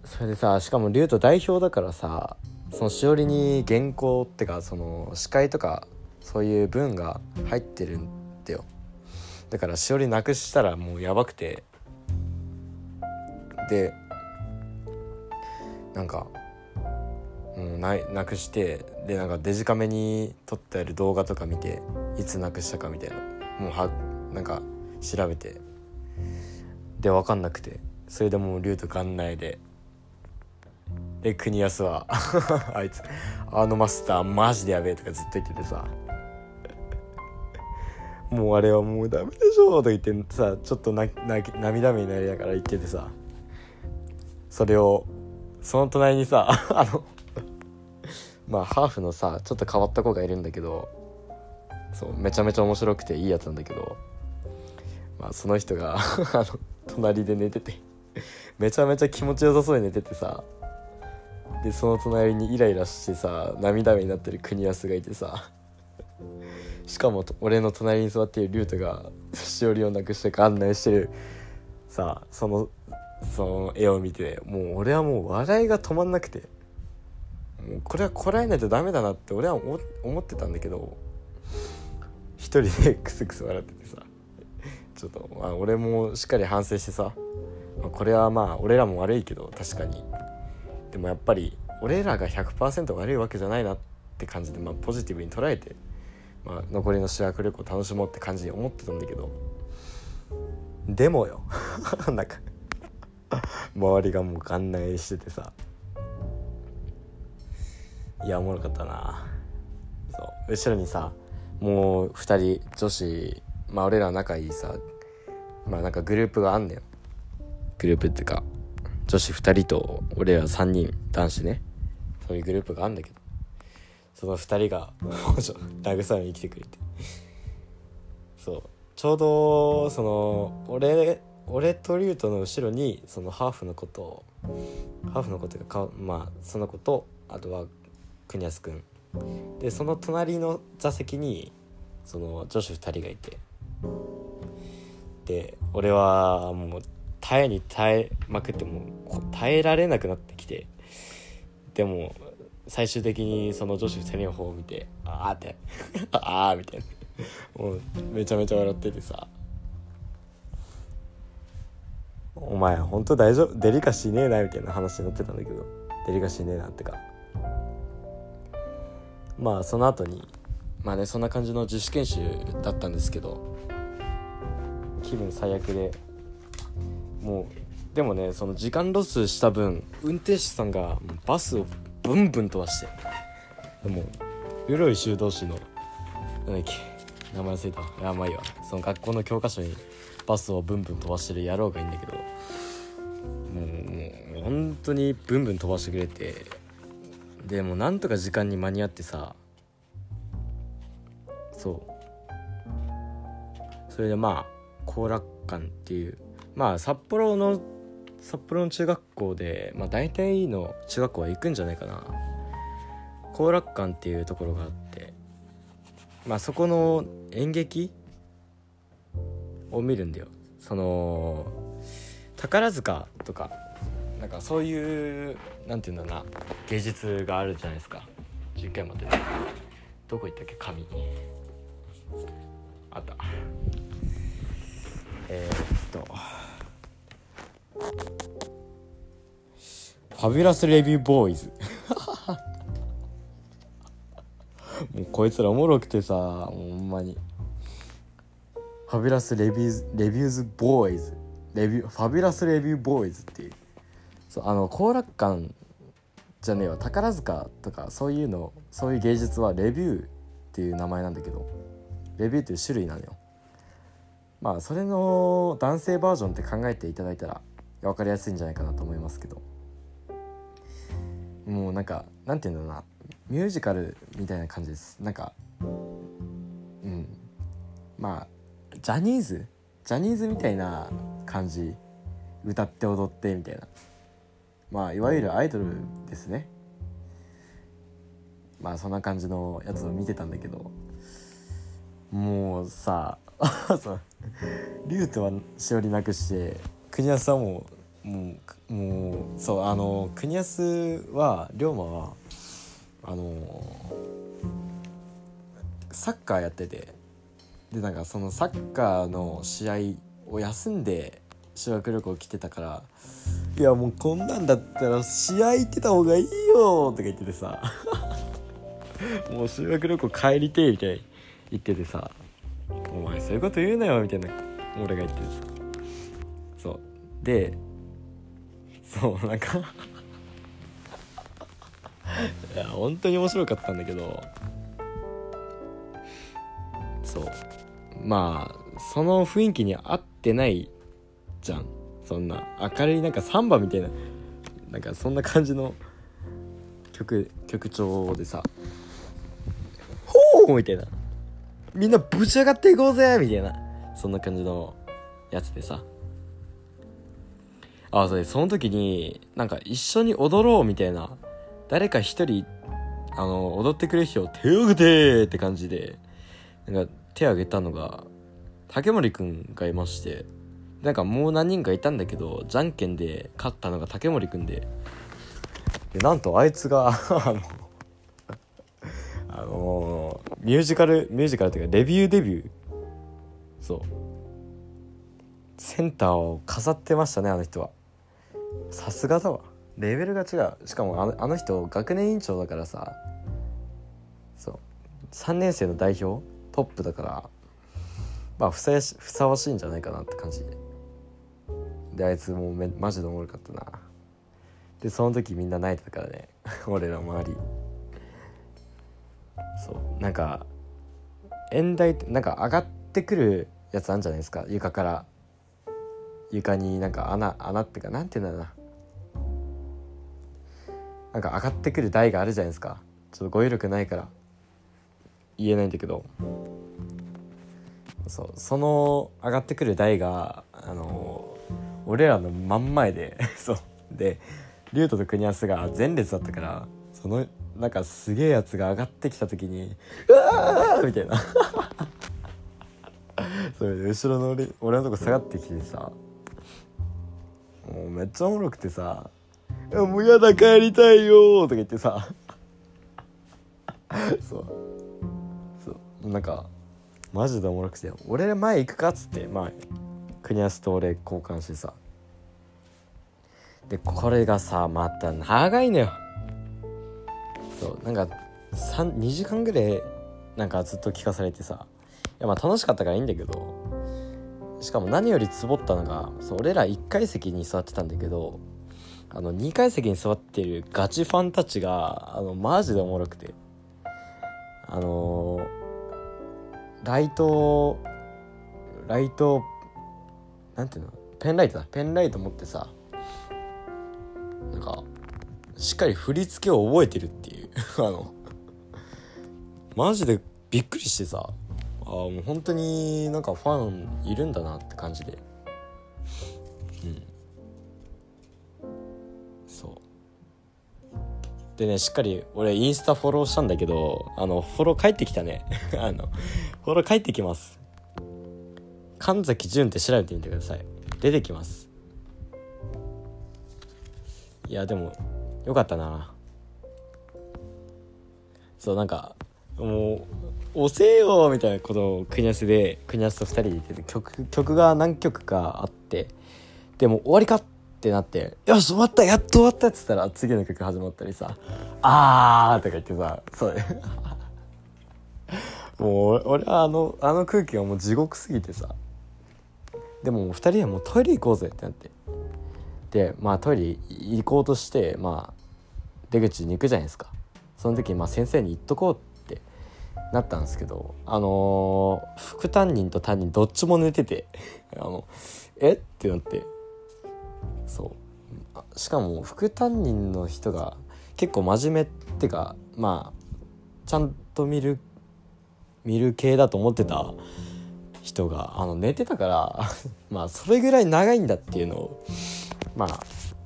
[0.04, 0.08] う。
[0.08, 2.38] それでさしかもリュウト代表だからさ
[2.72, 5.88] そのしおりに原稿ってかその司会とか
[6.22, 8.08] そういう文が入ってるん
[8.46, 8.65] だよ。
[9.50, 11.63] だからしおりなくしたらもうやばくて。
[13.70, 13.94] で
[15.96, 16.28] なんか、
[17.58, 21.82] うん、ななくしてでなんかデジカメに撮ってある動画とか見て
[22.18, 23.15] いつなくしたかみたいな
[23.60, 23.89] もうは
[24.34, 24.62] なんか
[25.02, 25.62] 調べて
[27.00, 29.58] で分かんなくてそれでもう竜と館内で
[31.22, 32.06] で国安は
[32.76, 33.02] あいつ
[33.52, 35.86] あのマスターマジでやべえとかずっと言っててさ
[38.30, 43.08] もうあれはもうダメでしょと言ってさちょっとなな涙目になりながら言っててさ
[44.50, 45.06] それを
[45.62, 47.04] その隣にさ あの
[48.48, 50.90] まあハーフのさちょっと変わった子がいるんだけど
[51.94, 53.98] そうめちゃめちゃ面白くていいやつなんだけど
[55.20, 55.98] まあその人が
[56.34, 56.46] あの
[56.88, 57.80] 隣で寝てて
[58.60, 60.44] めちゃめちゃ気持ちよさそうに寝ててさ
[61.64, 65.50] でその隣にイライラしてさ涙目になってる国安がいてさ
[66.86, 71.10] しかも俺の隣に座っているリュウトがしおりをなくして案内してる
[71.90, 72.70] さその
[73.36, 76.55] その絵を見てもう俺はもう笑いが止まんなくて。
[77.67, 80.97] もうこれはこらえないとダメだなって俺は思ってたんだけど
[82.38, 83.97] 一人でクスクス笑っててさ
[84.95, 87.13] ちょっと、まあ、俺もしっかり反省してさ、
[87.82, 90.04] まあ、これはまあ俺らも悪いけど確かに。
[90.91, 93.78] でもやっぱり俺らが100%悪いわけじゃないなっ
[94.17, 95.75] て感じで、まあ、ポジティブに捉えて、
[96.45, 99.30] まあ、残りの修学旅行楽しもうって感じに思ってたんだけど。
[100.88, 101.41] でもよ
[102.13, 102.38] なんか
[103.75, 105.51] 周りがもう観内しててさ
[108.26, 109.26] いやおもろかったな。
[110.12, 110.52] そう。
[110.52, 111.12] 後ろにさ
[111.60, 114.76] もう2人女子まあ俺ら仲いいさ
[115.68, 116.82] まあなんかグループがあんねん。
[117.78, 118.44] グループっていうか
[119.08, 121.62] 女子2人と俺ら3人男子ね。
[122.28, 123.16] そういうグループがあんだけど。
[124.16, 124.92] その2人が
[125.84, 126.80] 慰めに来てくれて。
[128.38, 128.64] そう。
[128.96, 134.24] ちょうどその俺俺とリュウトの後ろにそのハーフの子と
[135.14, 137.66] ハーフの子というかまあその子とあとは
[138.28, 138.84] 国安くん。
[139.60, 141.52] でその隣の座席に
[142.04, 143.38] その女子2人がいて。
[145.26, 146.82] で俺はもう
[147.20, 148.86] 耐えに耐えまくっても
[149.32, 150.68] 耐えられなくなってきて。
[151.74, 152.16] でも
[152.68, 155.56] 最終的にその女子2人の方を見て「ああ」って
[156.12, 156.86] 「ああ」みたいな。
[157.64, 159.28] もうめちゃめちゃ笑っててさ
[162.36, 165.86] 「お前ほんと大丈夫デリカシーねえな」みたいな話になってたんだけど。
[166.06, 166.94] デリカシーねえなってか。
[169.39, 170.28] まあその後に。
[170.84, 172.19] まあねそんな感じの自主研修
[172.62, 173.56] だったんですけど。
[175.02, 175.91] 気分最悪で
[177.21, 181.65] もうでもねその時間ロスした分運転手さんがバスを
[182.02, 182.88] ブンブン飛ばして。
[183.84, 184.04] でも
[184.67, 185.58] 室井修道士の。
[186.48, 186.74] 何だっけ
[187.36, 187.82] 名前忘れた。
[187.82, 188.41] いやまあいいわ。
[188.69, 189.76] その学校の教科書に
[190.26, 192.13] バスをブンブン飛ばしてる野郎がいいんだけど。
[192.13, 192.21] も
[193.62, 193.65] う
[194.34, 196.45] もう本当にブンブン飛ばしてくれて
[197.48, 199.36] でもなんとか時間に間に合ってさ。
[201.52, 201.96] そう。
[203.92, 204.56] それでまあ
[204.86, 206.18] 後楽館っていう
[206.56, 207.62] まあ札幌の
[208.20, 212.04] 札幌の中学校で、まあ、大体の中学校は行くんじゃないかな。
[213.34, 215.14] 後楽館っていうところがあって
[216.26, 217.92] まあそこの演劇
[219.72, 220.28] を見るんだよ。
[220.60, 221.46] その
[222.36, 223.52] 宝塚とか
[224.26, 226.26] なんかそういうなんていうんだな
[226.68, 228.08] 芸術があるじゃないですか。
[228.56, 229.16] 10回待って。
[230.08, 230.56] どこ行ったっけ？
[230.58, 230.88] 紙
[232.90, 233.16] あった。
[235.30, 236.04] えー、っと。
[240.16, 241.52] ファビュラスレビューボーイズ
[244.92, 247.16] もうこいつらおもろくてさほんまに。
[248.90, 251.14] ファビュラスレビューズレビューズボーイズ
[251.54, 253.52] レビューファビュラスレビューボーイズっていう。
[254.36, 255.48] そうあの後楽館
[256.41, 260.08] じゃねえわ宝塚とかそういうのそういう芸術はレビューっ
[260.52, 261.48] ていう名前なんだけど
[262.17, 263.15] レビューっていう種類なのよ。
[264.41, 267.39] まあそれの男性バージョンって考えていただいたら
[267.82, 269.41] 分かりやすいんじゃないかなと思いますけど。
[271.45, 272.84] もうなんかなんて言うんだろうな。
[273.30, 274.98] ミュージカルみたいな感じです。
[275.00, 275.65] なんかう
[276.89, 277.08] ん。
[277.98, 278.28] まあ
[278.82, 279.48] ジャニーズ？
[279.86, 280.89] ジャニーズみたいな
[281.26, 281.74] 感じ。
[282.43, 283.62] 歌って踊ってみたいな。
[284.76, 285.78] まあいわゆるアイドル
[286.10, 286.50] ですね。
[288.60, 290.70] まあそんな感じのやつを見てたんだけど。
[292.12, 293.18] もうさ
[293.82, 294.02] そう。
[294.88, 296.58] 竜斗はしおりなくして
[296.92, 297.66] 国安はも
[298.04, 298.34] うも
[298.70, 302.14] うもうそうあの国安は龍馬は
[303.04, 303.24] あの
[305.94, 306.94] サッカーやってて。
[307.72, 309.76] でなんかそのサッカーの試合
[310.32, 311.22] を休んで
[311.56, 312.84] 修学旅行来てたから
[313.58, 317.62] 「いやもうこんなんだったら試合行ってた方がいいよ」とか言っててさ。
[319.30, 321.02] もう修学旅行帰りてえみたいに
[321.52, 322.10] 言っててさ
[322.94, 324.30] 「お前そういうこと言うなよ」みたいな。
[324.82, 325.32] 俺が言っててさ。
[326.58, 326.80] そう。
[327.24, 327.58] で
[328.84, 329.58] そうなんか。
[332.56, 334.22] いや本当に面白かったんだけど。
[337.04, 337.26] そう。
[338.02, 340.70] まあその雰囲気に合ってない
[341.41, 341.75] じゃん。
[342.06, 342.44] そんな
[342.78, 343.89] 明るいなんかサンバみたいな
[344.72, 345.74] なんかそんな感じの
[346.91, 348.44] 曲曲調でさ
[350.06, 350.86] 「ほー!」みたいな。
[351.74, 353.54] みんなぶち上がっていこうぜみたいな。
[353.96, 354.74] そんな感じの
[355.30, 355.84] やつでさ。
[357.91, 361.10] あそれその時になんか一緒に踊ろうみたいな。
[361.68, 362.46] 誰か一人
[363.12, 365.98] あの踊ってくれる人を手を挙げてって感じで
[366.68, 368.04] なんか手を挙げたのが
[368.68, 370.26] 竹森くんがいまして。
[370.86, 374.67] なんかもう何人かいたんだけどじゃんけんで勝ったのが竹森くんで。
[375.93, 377.41] でなんとあいつが あの
[379.30, 382.50] あのミュージカルミュージカルっていうかレビューデビュー。
[383.62, 383.82] そう。
[385.58, 387.71] センターを飾ってましたねあの人は。
[388.69, 389.39] さすがだわ。
[389.80, 390.67] レベルが違う。
[390.67, 392.93] しかもあのあの人学年委員長だからさ。
[394.38, 394.60] そう。
[395.12, 396.24] 3年生の代表？
[396.52, 397.30] トップだから。
[398.38, 400.64] まあふさやしふさわしいんじゃないかなって感じで。
[401.96, 403.66] であいつもうめマジでおもろかったな。
[404.82, 406.30] でその時みんな泣いてたからね。
[406.68, 407.38] 俺ら周り。
[409.66, 410.02] そう。
[410.02, 410.46] なんか
[411.52, 414.46] 演台ってなんか上がってくるやつあるんじゃないですか。
[414.48, 415.06] 床から。
[416.32, 418.54] 床になんか穴穴っていうかなんていうんだろうな。
[421.14, 422.82] なんか上がってくる台があるじゃないですか。
[423.14, 424.10] ちょっと語彙力ないから
[425.38, 426.04] 言えないんだけど。
[428.08, 428.34] そう。
[428.36, 431.35] その上がってくる台があの
[431.86, 433.58] 俺らの真ん前で そう
[433.91, 434.19] で
[434.74, 437.26] 竜斗と国安が前列だったからその
[437.58, 439.76] なんかすげえやつが上がってきた時に
[440.10, 441.15] 「うわー!」みたいな
[443.58, 445.91] それで後ろの俺俺のとこ下がってきてさ
[447.71, 449.10] もうめっちゃおもろくてさ
[449.71, 452.10] 「もうやだ帰りたいよ」とか言ってさ
[454.28, 454.45] そう
[455.63, 456.45] そうなんか
[457.13, 459.52] マジでおもろくて「俺ら前行くか?」っつってまあ
[460.26, 461.72] 国安と俺交換してさ。
[463.70, 465.92] でこれがさまた長いのよ。
[467.60, 468.18] そうなんか
[468.52, 469.84] 2時間ぐらい
[470.36, 471.68] なんかずっと聞かされてさ。
[472.08, 473.54] いやまあ楽しかったからいいんだけど。
[474.62, 478.40] しかも何よりツボったのがそう俺ら1階席に座ってたんだけど
[479.10, 483.36] あの2階席に座ってるガチファンたちがあのマジでおもろくて。
[484.68, 487.78] あのー、ライト
[488.88, 489.44] ライト
[490.56, 490.94] なんていうの？
[491.20, 491.68] ペンライトだ。
[491.70, 492.68] ペンライト持ってさ
[494.52, 494.84] なんか
[495.58, 497.50] しっかり振り付けを覚えてるっていう。
[497.80, 498.13] あの
[499.76, 501.30] マジでびっくりしてさ。
[501.88, 505.20] あもう本当になんかファンいるんだなって感じで。
[506.84, 507.04] うん。
[509.48, 509.76] そう。
[511.58, 515.46] でねしっかり俺インスタフォローしたんだけどあのフォロー返ってきたね。
[515.78, 516.08] あの
[516.64, 517.60] フォロー返ってきます。
[519.00, 520.66] 神崎潤って調べてみてください。
[521.02, 521.70] 出てきます。
[524.48, 524.93] いやでも
[525.46, 526.12] よかったな。
[528.60, 529.16] そうなんか
[529.58, 530.08] も
[530.56, 536.08] う「押せよ!」みたいなことを国安で国安と2人で言ってて曲曲が何曲かあって
[536.78, 537.43] でも終わりかっ
[537.80, 541.38] てなって「よし終わったやっと終わった」っつったら次の曲始まったりさ
[541.82, 543.56] 「あー」とか言ってさそう。
[545.78, 548.70] もう俺はあのあの空気がもう地獄すぎてさ。
[550.06, 551.91] でも2人でもうトイレ行こうぜってなって。
[552.91, 555.45] でまあトイレ行こうとしてまあ
[556.12, 557.08] 出口に行くじゃないですか。
[557.58, 559.41] その時まあ先生に言っとこうって
[560.14, 564.28] なったんですけどあのー、副担任と担任どっちも寝てて
[564.78, 565.06] あの
[565.60, 566.45] えってなって。
[567.66, 567.91] そ
[568.76, 568.80] う。
[568.80, 570.78] しかも副担任の人が
[571.18, 571.86] 結構真面目っ
[572.20, 573.26] てかまあ
[573.88, 574.80] ちゃんと見る
[575.84, 577.14] 見る系だと思ってた
[578.06, 579.60] 人があの寝てたから
[580.12, 582.06] まあそれぐらい長いんだっていうのを
[582.76, 582.88] ま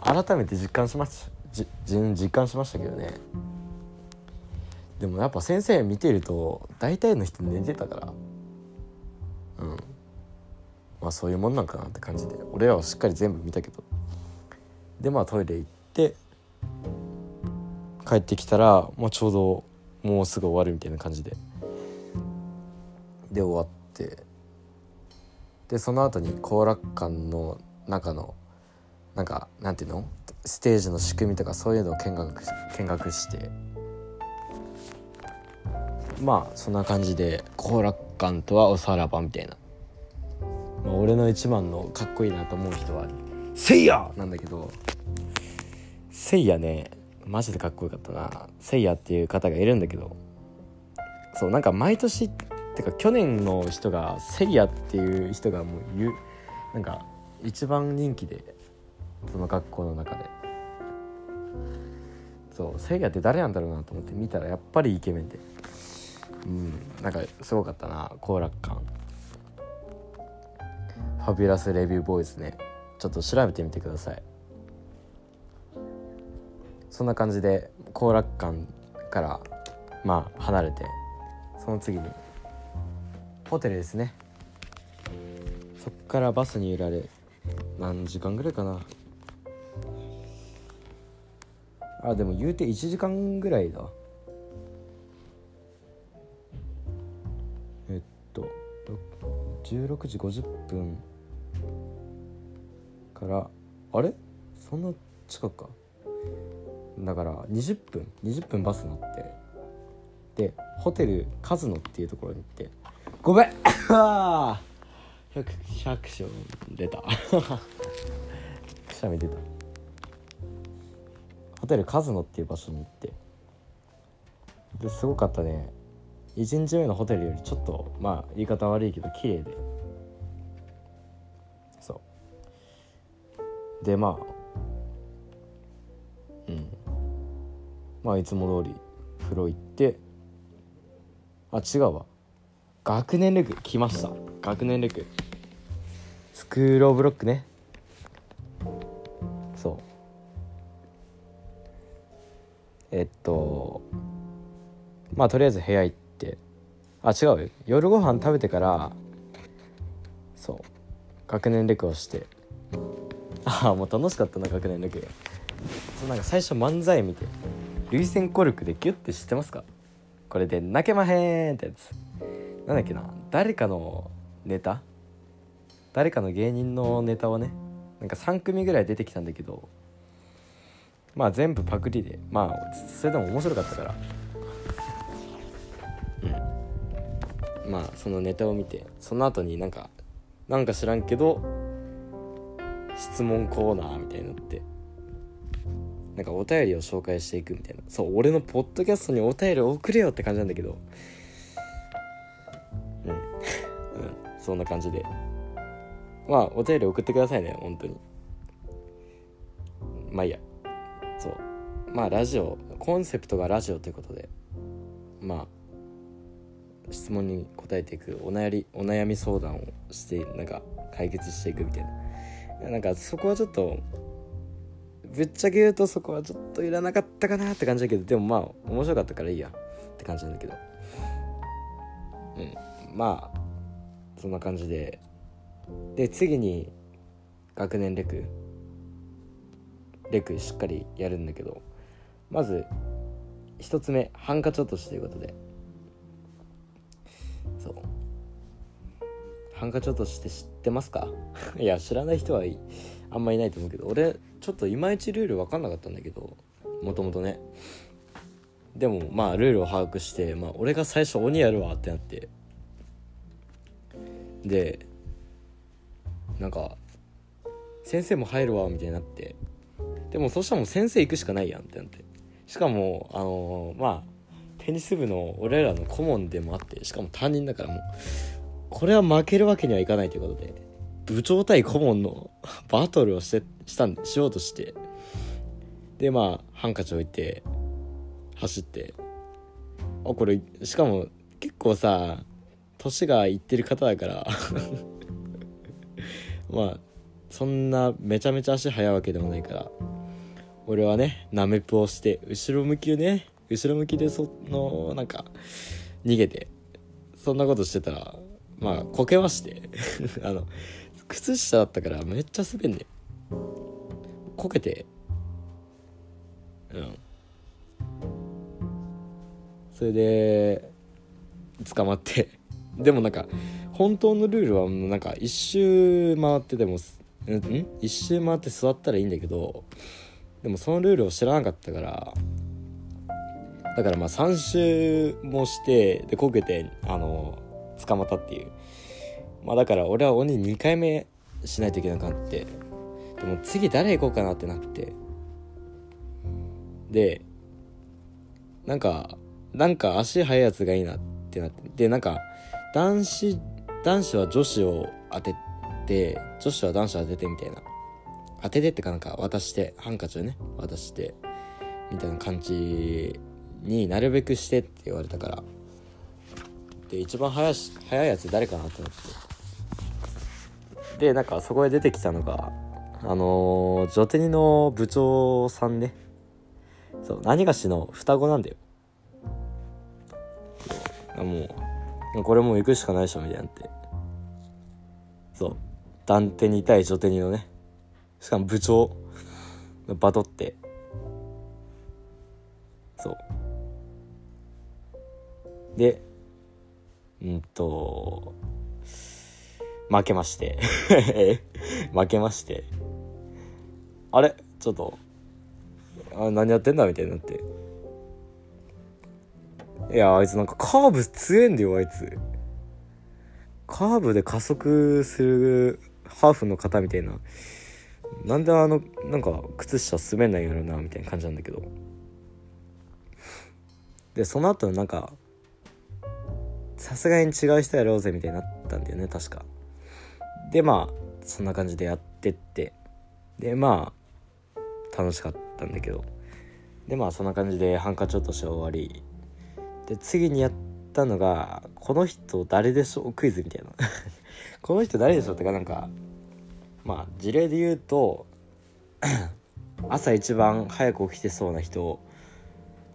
[0.03, 1.31] あ改めて実感しました。
[1.53, 3.13] じ実感しましたけどね。
[4.99, 8.13] でもやっぱ先生見てると大体の人寝てたから。
[9.61, 9.77] うん。
[11.01, 13.81] まあそういうもんなんかなって感じで俺らはしっかり全部見たけど。
[14.99, 16.15] でまあトイレ行って
[18.05, 19.63] 帰ってきたら、まあ、ちょうど
[20.03, 21.37] もうすぐ終わるみたいな感じで。
[23.31, 24.28] で終わって。
[25.69, 28.35] でその後に後楽館の中の
[29.15, 30.05] なんかなんていうの？
[30.45, 32.41] ステージの仕組みとかそういうのを見学
[32.77, 33.49] 見学して。
[36.21, 39.55] まあそんな感じで後楽館とはおさらばみたいな、
[40.83, 43.07] まあ、俺の一番のかっこいいなと思う人は
[43.55, 44.69] 「せいや!」なんだけど
[46.11, 46.91] せいやね
[47.25, 48.47] マジでかっこよかったな。
[48.59, 50.17] せいやっていう方がいるんだけど
[51.35, 52.31] そうなんか毎年っ
[52.79, 56.13] てか去年の人がせいやっていう人がもう言う
[56.73, 57.05] なんか
[57.43, 58.55] 一番人気で
[59.33, 60.25] その学校の中で。
[62.55, 65.39] そうせいやって誰なんだろうなと思って見たらやっぱりイケメンで。
[66.45, 66.73] うん
[67.03, 68.81] なんかすごかったな好楽感
[71.17, 72.57] ファビュラスレビューボーイズね。
[72.97, 74.23] ちょっと調べてみてください。
[76.89, 78.57] そんな感じで後楽館
[79.09, 79.39] から
[80.05, 80.85] まあ離れて
[81.63, 82.09] その次に
[83.49, 84.13] ホテルですね。
[85.83, 87.03] そっからバスに揺られ
[87.79, 88.79] 何時間ぐらいかな。
[92.03, 93.81] あでも言うて1時間ぐらいだ。
[97.89, 98.01] えっ
[98.33, 98.47] と
[99.63, 100.97] 16時50分
[103.13, 103.49] から
[103.91, 104.13] あれ？
[104.57, 104.93] そんな
[105.27, 105.69] 近くか？
[106.99, 109.25] だから20分20分バス乗って
[110.35, 112.69] でホテルカズノっていうところに行って
[113.21, 113.49] ごめん。
[113.89, 114.61] あ
[115.35, 115.45] 100
[115.83, 116.29] 100勝
[116.69, 117.03] 出た。
[118.87, 119.35] くしゃみ出た。
[121.59, 123.11] ホテルカズノっていう場所に行って。
[124.79, 125.69] ですごかったね。
[126.37, 129.57] 1日目のホテルよりちょっとまあ言い方悪いけど綺麗で。
[131.81, 132.01] そ
[133.81, 133.85] う。
[133.85, 134.25] でまあ
[136.47, 136.67] うん。
[138.01, 138.75] まあいつも通り
[139.23, 139.99] 風呂行って。
[141.51, 142.05] あ違うわ。
[142.89, 144.09] 学年レク来ました。
[144.41, 145.05] 学年レク
[146.33, 147.45] スクールオブロックね。
[149.55, 149.77] そう。
[152.89, 153.83] えっと
[155.15, 156.39] まあとりあえず部屋行って。
[157.03, 157.49] あ違うよ。
[157.67, 158.91] 夜ご飯食べてから
[160.35, 160.57] そう。
[161.27, 162.25] 学年レクをして。
[163.45, 165.07] ああもう楽しかったな学年レク
[165.99, 167.23] そうなんか最初漫才見て。
[167.91, 169.63] 涙腺コルクでギュッて知ってますか？
[170.29, 171.91] これで泣けまへんってやつ。
[172.67, 173.03] なんだっけな。
[173.31, 174.11] 誰かの
[174.45, 174.81] ネタ？
[175.91, 177.51] 誰かの芸人のネタをね
[177.99, 179.67] なんか3組ぐらい出てきたんだけど
[181.15, 182.19] まあ全部パクリで。
[182.29, 183.95] まあそれでも面白かったから。
[187.65, 187.71] うん。
[187.71, 189.89] まあそのネタを見てその後になんか
[190.47, 191.41] なんか知らんけど
[192.95, 194.61] 質問コーナーみたいになって。
[196.19, 197.81] なんかお便りを紹介していくみたいな。
[197.87, 200.77] そう俺のポッドキャストにお便りを送れよって感じなんだけど。
[203.05, 203.17] うん、うん、
[204.37, 205.01] そんな感じで。
[206.27, 207.95] まあお便り送ってくださいね本当に。
[210.11, 210.39] まあいいや。
[211.17, 211.37] そう。
[211.93, 214.27] まあラジオコンセプトがラジオということで。
[215.21, 215.47] まあ
[216.91, 220.61] 質問に答えていくお悩みお悩み相談をしてなんか
[220.93, 221.85] 解決していくみたい
[222.61, 222.71] な。
[222.71, 223.79] なんかそこはちょっと
[225.15, 230.53] ぶっちゃけ言うとそこはちょっといらなかったかなって感じだけどでもまあ面白かったからいいやって感じなんだけど。
[232.37, 232.97] うん。
[232.97, 233.39] まあ
[234.19, 234.99] そんな感じで。
[235.95, 236.71] で次に
[237.55, 238.23] 学年レク。
[240.11, 241.61] レクしっかりやるんだけど。
[242.29, 242.65] まず
[243.59, 245.33] 一つ目ハンカチ落としということで。
[247.57, 247.73] そう。
[249.53, 251.07] ハンカチ落としって知ってますか？
[251.59, 252.57] いや知らない人はいい。
[253.11, 256.35] あんまいないと思うけど俺ちょっといまいちルール分かんなかったんだけど
[256.81, 257.39] もともとね。
[258.75, 262.29] でもまあルールを把握して、まあ、俺が最初鬼やるわってなって。
[264.45, 264.85] で
[266.39, 266.77] なんか
[267.83, 269.35] 先生も入るわみたいになって。
[270.11, 272.03] でもそしたらもう先生行くしかないやんってなって。
[272.47, 277.81] しかもあのー、まあテニス部の俺らの顧問でもあってしかも担任だからもう
[278.69, 280.68] これは負けるわけにはいかないということで。
[281.09, 282.29] 部長対顧問の
[282.69, 284.73] バトルをしてしたんしようとして。
[285.97, 287.43] でまあハンカチ置いて
[288.35, 288.93] 走って。
[290.05, 291.07] あこれしかも
[291.39, 292.23] 結構さ
[292.77, 294.27] 年がいってる方だから。
[296.49, 296.79] まあ
[297.29, 299.71] そんなめちゃめちゃ足速いわけでもないから。
[300.67, 305.25] 俺はねナメプをして後ろ向きね後ろ向きでそのなんか
[306.05, 306.47] 逃げて。
[307.17, 308.15] そんなことしてたら
[308.59, 309.63] まあこけまして。
[310.23, 310.47] あの
[311.09, 312.85] 靴下だったからめっちゃ滑んね
[314.37, 314.85] こけて。
[316.73, 316.97] うん。
[319.73, 320.71] それで
[321.75, 322.29] 捕まって。
[322.79, 323.25] でもなんか
[323.73, 326.77] 本当のルールはなんか一周回ってでも
[327.27, 327.67] うん？
[327.81, 329.65] 一周回って座ったらいいんだけど
[330.41, 332.13] でもそのルールを知らなかったから
[333.75, 337.37] だからまあ3周もしてでこけてあの
[337.85, 338.47] 捕まったっていう。
[339.45, 341.07] まあだから俺は鬼2回目
[341.45, 342.45] しないといけなくなって
[343.19, 344.93] でも次誰行こうかなってなって。
[346.91, 347.21] で
[348.65, 349.17] なんか
[349.53, 351.69] なんか足速いやつがいいなってなって。
[351.75, 352.19] でなんか
[352.73, 353.39] 男子
[353.83, 355.35] 男子は女子を当て
[355.85, 357.61] て女子は男子を当ててみたいな。
[358.41, 361.13] 当ててってかなんか渡してハンカチをね渡して
[361.91, 363.19] みたいな感じ
[363.63, 365.43] になるべくしてって言われたから。
[366.89, 367.53] で一番速い
[367.89, 369.28] 速いやつ誰かなってなって。
[370.99, 372.51] でなんかそこで出てきたのが
[373.01, 375.93] あのー、女テニの部長さんね。
[377.01, 378.57] そう何がしの双子なんだよ。
[381.15, 381.47] も
[382.17, 383.69] うこれもう行くしかないでしょみたいなって。
[385.33, 385.57] そう
[386.05, 387.47] 団手に対女手にのね。
[388.19, 388.91] しかも部長。
[389.87, 390.55] バトって。
[392.97, 393.17] そう。
[395.77, 396.01] で
[397.21, 398.33] うんと
[399.89, 400.59] 負けまして。
[401.93, 402.63] 負けまして。
[404.11, 404.35] あれ？
[404.59, 404.97] ちょっと。
[406.15, 406.85] あ何やってんだ？
[406.85, 407.43] みたいになって。
[409.91, 412.17] いやあいつなんかカーブ強えんだよあいつ。
[413.65, 417.19] カーブで加速するハーフの方みたいな。
[418.25, 421.61] なんであのなんか靴下滑んないやろなみたいな感じなんだけど。
[424.15, 425.13] でその後なんか
[426.77, 429.45] さすがに違う人やろうぜみたいになったんだよね確か。
[430.51, 432.73] でまあそんな感じでやってって。
[433.37, 433.93] でま
[434.55, 436.03] あ楽しかったんだけど。
[436.87, 439.03] でまあそんな感じでハンカチ落とし終わり。
[439.87, 440.51] で次にやっ
[440.93, 443.71] たのが「この人誰でしょう?」クイズみたいな。
[444.61, 445.89] この人誰でしょうってかなんか
[446.83, 448.25] まあ事例で言うと
[449.87, 451.99] 朝一番早く起きてそうな人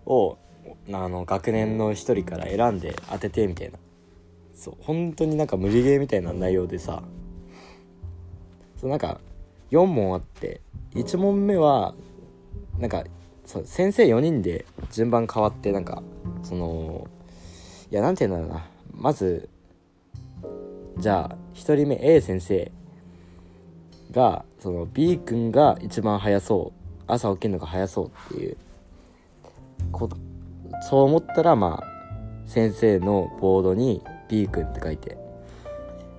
[0.07, 0.39] を
[0.93, 3.79] あの学年の一人から選んで当ててみたいな。
[4.55, 7.03] そう本当になんか無理ゲーみたいな内容でさ。
[8.85, 9.19] そなんか
[9.71, 10.61] 4問あって
[10.95, 11.95] 1問目は
[12.79, 13.03] なんか
[13.47, 16.03] そ先生4人で順番変わってなんか
[16.43, 17.09] その
[17.91, 18.67] いや何て言うんだろうな。
[18.93, 19.49] まず
[20.99, 22.71] じゃあ1人目 A 先生
[24.11, 26.81] がその B 君が一番早そう。
[27.07, 28.57] 朝起きるのが早そうっていう
[29.93, 30.11] こ
[30.91, 35.17] そう思ったらまあ先生のボードに B 君って書いて。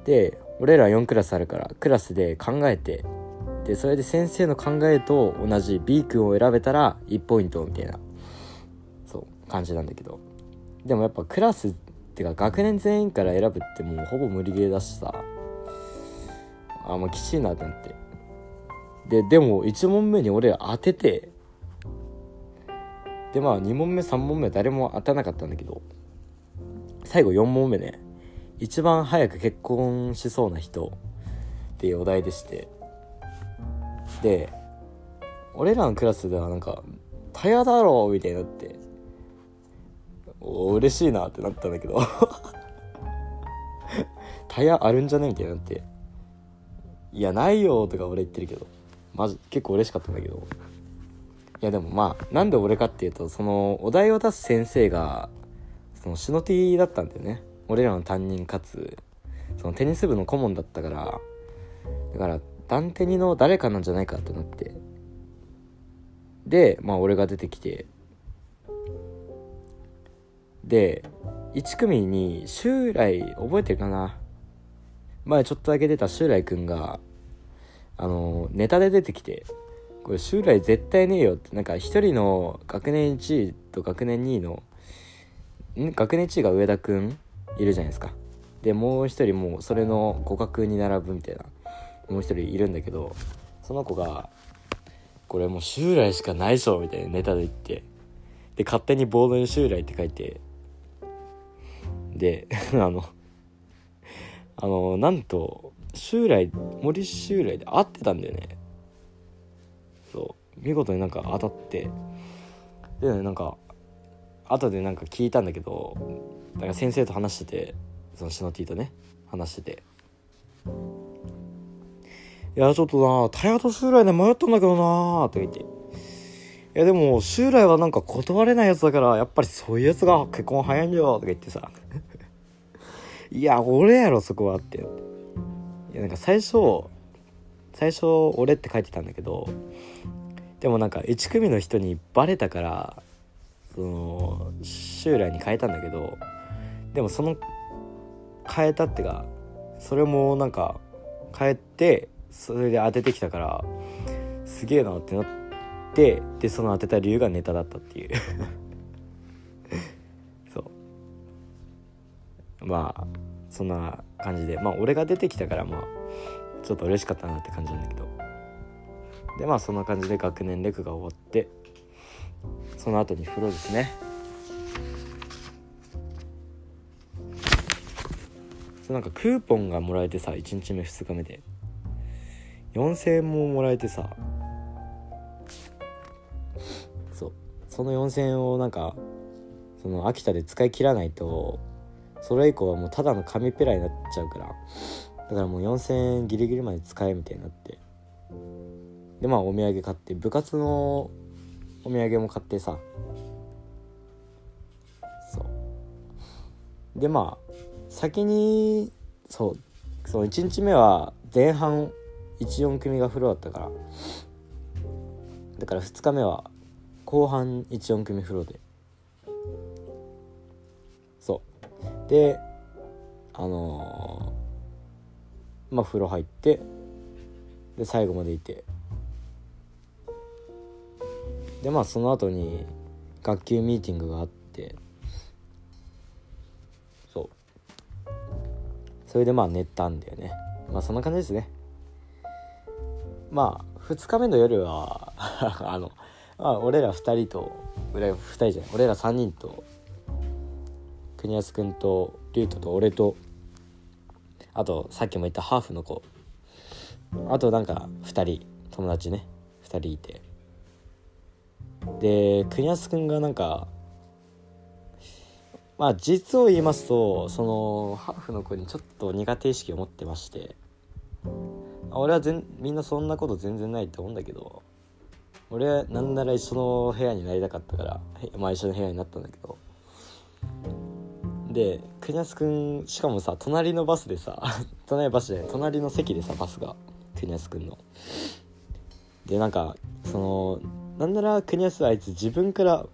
[0.03, 3.03] で俺ら4クラスあるからクラスで考えて
[3.65, 7.99] でそれで先生の考えと同じ B 君を選べたら1ポイントみたいな
[9.05, 10.19] そう感じなんだけど。
[10.85, 11.71] でもやっぱクラスっ
[12.13, 15.13] てか学年全員から選ぶってもうほぼ無理ゲーだしさ。
[16.87, 17.95] あもうきちいなってなって。
[19.09, 21.29] ででも1問目に俺当てて
[23.33, 25.81] でまあ2問目3問目誰も当たらなかったんだけど
[27.03, 27.99] 最後4問目ね。
[28.59, 30.97] 一番早く結婚しそうな人
[31.75, 32.67] っていうお題でして。
[34.21, 34.51] で
[35.53, 36.83] 俺らのクラスではなんか
[37.33, 38.75] 「タヤだろ」みたいになって
[40.39, 41.99] お嬉しいなってなったんだけど。
[44.47, 45.83] タヤあるんじゃねみたいになって
[47.11, 48.65] いやないよとか俺言ってるけど
[49.13, 50.47] マジ結構嬉しかったんだけど。
[51.61, 55.29] いやでもまあなんで俺かっていうとそのお題を出す先生が
[55.95, 57.41] そのシノティだったんだよね。
[57.67, 58.97] 俺らの担任かつ
[59.57, 61.19] そのテニス部の顧問だったから
[62.13, 64.75] だからダンテニの誰かなんじゃないかってなって。
[66.45, 67.85] でまあ俺が出てきて。
[70.63, 71.03] で
[71.53, 74.17] 1組に襲来覚えてるかな？
[75.25, 76.99] 前ちょっとだけ出た襲来くんが
[77.97, 79.45] あのネタで出てきて。
[80.03, 81.55] これ襲来絶対ねえよって。
[81.55, 84.61] なんか1人の学年1位と学年2位の
[85.77, 85.91] ん？
[85.93, 87.17] 学年1位が上田くん？
[87.57, 88.13] いるじゃないですか。
[88.61, 91.45] でもう一人もうそれの互角に並ぶみたいな。
[92.09, 93.15] もう一人いるんだけど
[93.63, 94.29] その子が
[95.27, 97.83] 「これもう襲来しかないでしょ」みたいなネタで言って
[98.55, 100.39] で勝手にボードに襲来って書いて
[102.13, 103.03] で あの
[104.57, 106.51] あのなんと襲来
[106.81, 108.57] 森襲来で合ってたんだよね。
[110.11, 110.59] そう。
[110.59, 111.89] 見事になんか当たって。
[113.01, 113.57] でねなんか
[114.47, 115.97] 後でなんか聞いたんだけど
[116.55, 117.75] だから先生と話してて
[118.15, 118.91] そのシノティとね
[119.27, 119.83] 話してて。
[122.57, 125.59] いやちょっとなタイヤと襲来で迷ったんだけどなとか言って。
[125.59, 125.63] い
[126.79, 131.69] やでも襲来はなんか断れないやつだからやっぱりそういうやつが結婚早いんだよとか言ってさ。
[133.31, 134.79] いや俺やろそこはって。
[134.79, 134.81] い
[135.95, 136.85] やなんか最初
[137.73, 138.05] 最初
[138.37, 139.49] 俺って書いてたんだけど
[140.61, 143.03] でもなんか1組の人にバレたから
[143.75, 146.17] その襲来に変えたんだけど
[146.93, 147.35] でもその
[148.47, 149.25] 変えたってか
[149.79, 150.79] それもなんか
[151.37, 153.65] 変えてそれで当ててきたから
[154.45, 155.25] すげえなってなっ
[155.93, 158.09] てでその当てた理由がネタだったっていう。
[160.53, 160.71] そ
[162.61, 162.65] う。
[162.65, 163.07] まあ
[163.49, 165.83] そんな感じでまあ俺が出てきたからまあ
[166.63, 168.05] ちょっと嬉しかったなって感じなんだけど。
[169.39, 171.49] でまあそんな感じで学年レクが終わって
[172.77, 173.91] その後に風呂ですね。
[178.85, 181.41] そなんかクーポンがもらえてさ1日目2日目で。
[182.73, 184.09] 4000円ももらえてさ。
[187.13, 187.31] そう。
[187.69, 188.95] その4000円をなんか
[189.81, 191.59] その秋田で使い切らないと
[192.21, 194.55] それ以降はもうただの紙ペラになっちゃうから。
[195.29, 197.79] だからもう4000円ギリギリまで使えみたいになって。
[199.21, 201.09] でまあお土産買って部活の
[201.85, 202.77] お土産も買ってさ。
[205.31, 205.45] そ
[206.95, 206.99] う。
[206.99, 207.53] でまあ
[207.89, 208.91] 先に
[209.29, 209.59] そう
[210.09, 211.91] そう1日目は前半
[212.39, 213.69] 14組が風呂だったから。
[215.59, 216.49] だから2日目は
[217.05, 218.59] 後半14組風呂で。
[221.19, 221.43] そ
[222.07, 222.09] う。
[222.09, 222.39] で
[223.33, 226.59] あのー、まあ風呂入って
[227.77, 228.63] で最後までいて。
[231.65, 232.63] でまあその後に
[233.23, 234.75] 学級ミーティングがあって
[237.11, 238.09] そう。
[239.07, 240.31] それでまあ寝たんだよね。
[240.71, 241.49] まあそんな感じですね。
[243.31, 245.91] まあ2日目の夜は あの、
[246.37, 247.51] まあ、俺ら2人と
[247.95, 249.63] 俺ら2人じゃない俺ら3人と
[251.17, 253.15] 国安君と竜斗と俺と
[254.53, 256.03] あとさっきも言ったハーフの子。
[257.31, 259.25] あとなんか2人友達ね。
[259.63, 260.24] 2人いて。
[261.99, 263.67] で国安君がなんか
[265.77, 270.55] まあ実を言いますとそのハーフの子にちょっと苦手意識を持ってまして
[271.91, 274.63] 俺は全みんなそんなこと全然ないと思うんだけど
[275.49, 278.01] 俺はなんなら一緒の部屋になりたかったから
[278.37, 279.57] まあ一緒の部屋になったんだけど。
[281.55, 284.43] で国安くんしかもさ隣のバスでさ
[284.85, 286.75] 隣のバスで隣の席でさバスが
[287.15, 287.77] 国安くんの。
[289.25, 290.59] でなんかその
[290.97, 292.85] なんなら国安あいつ自分から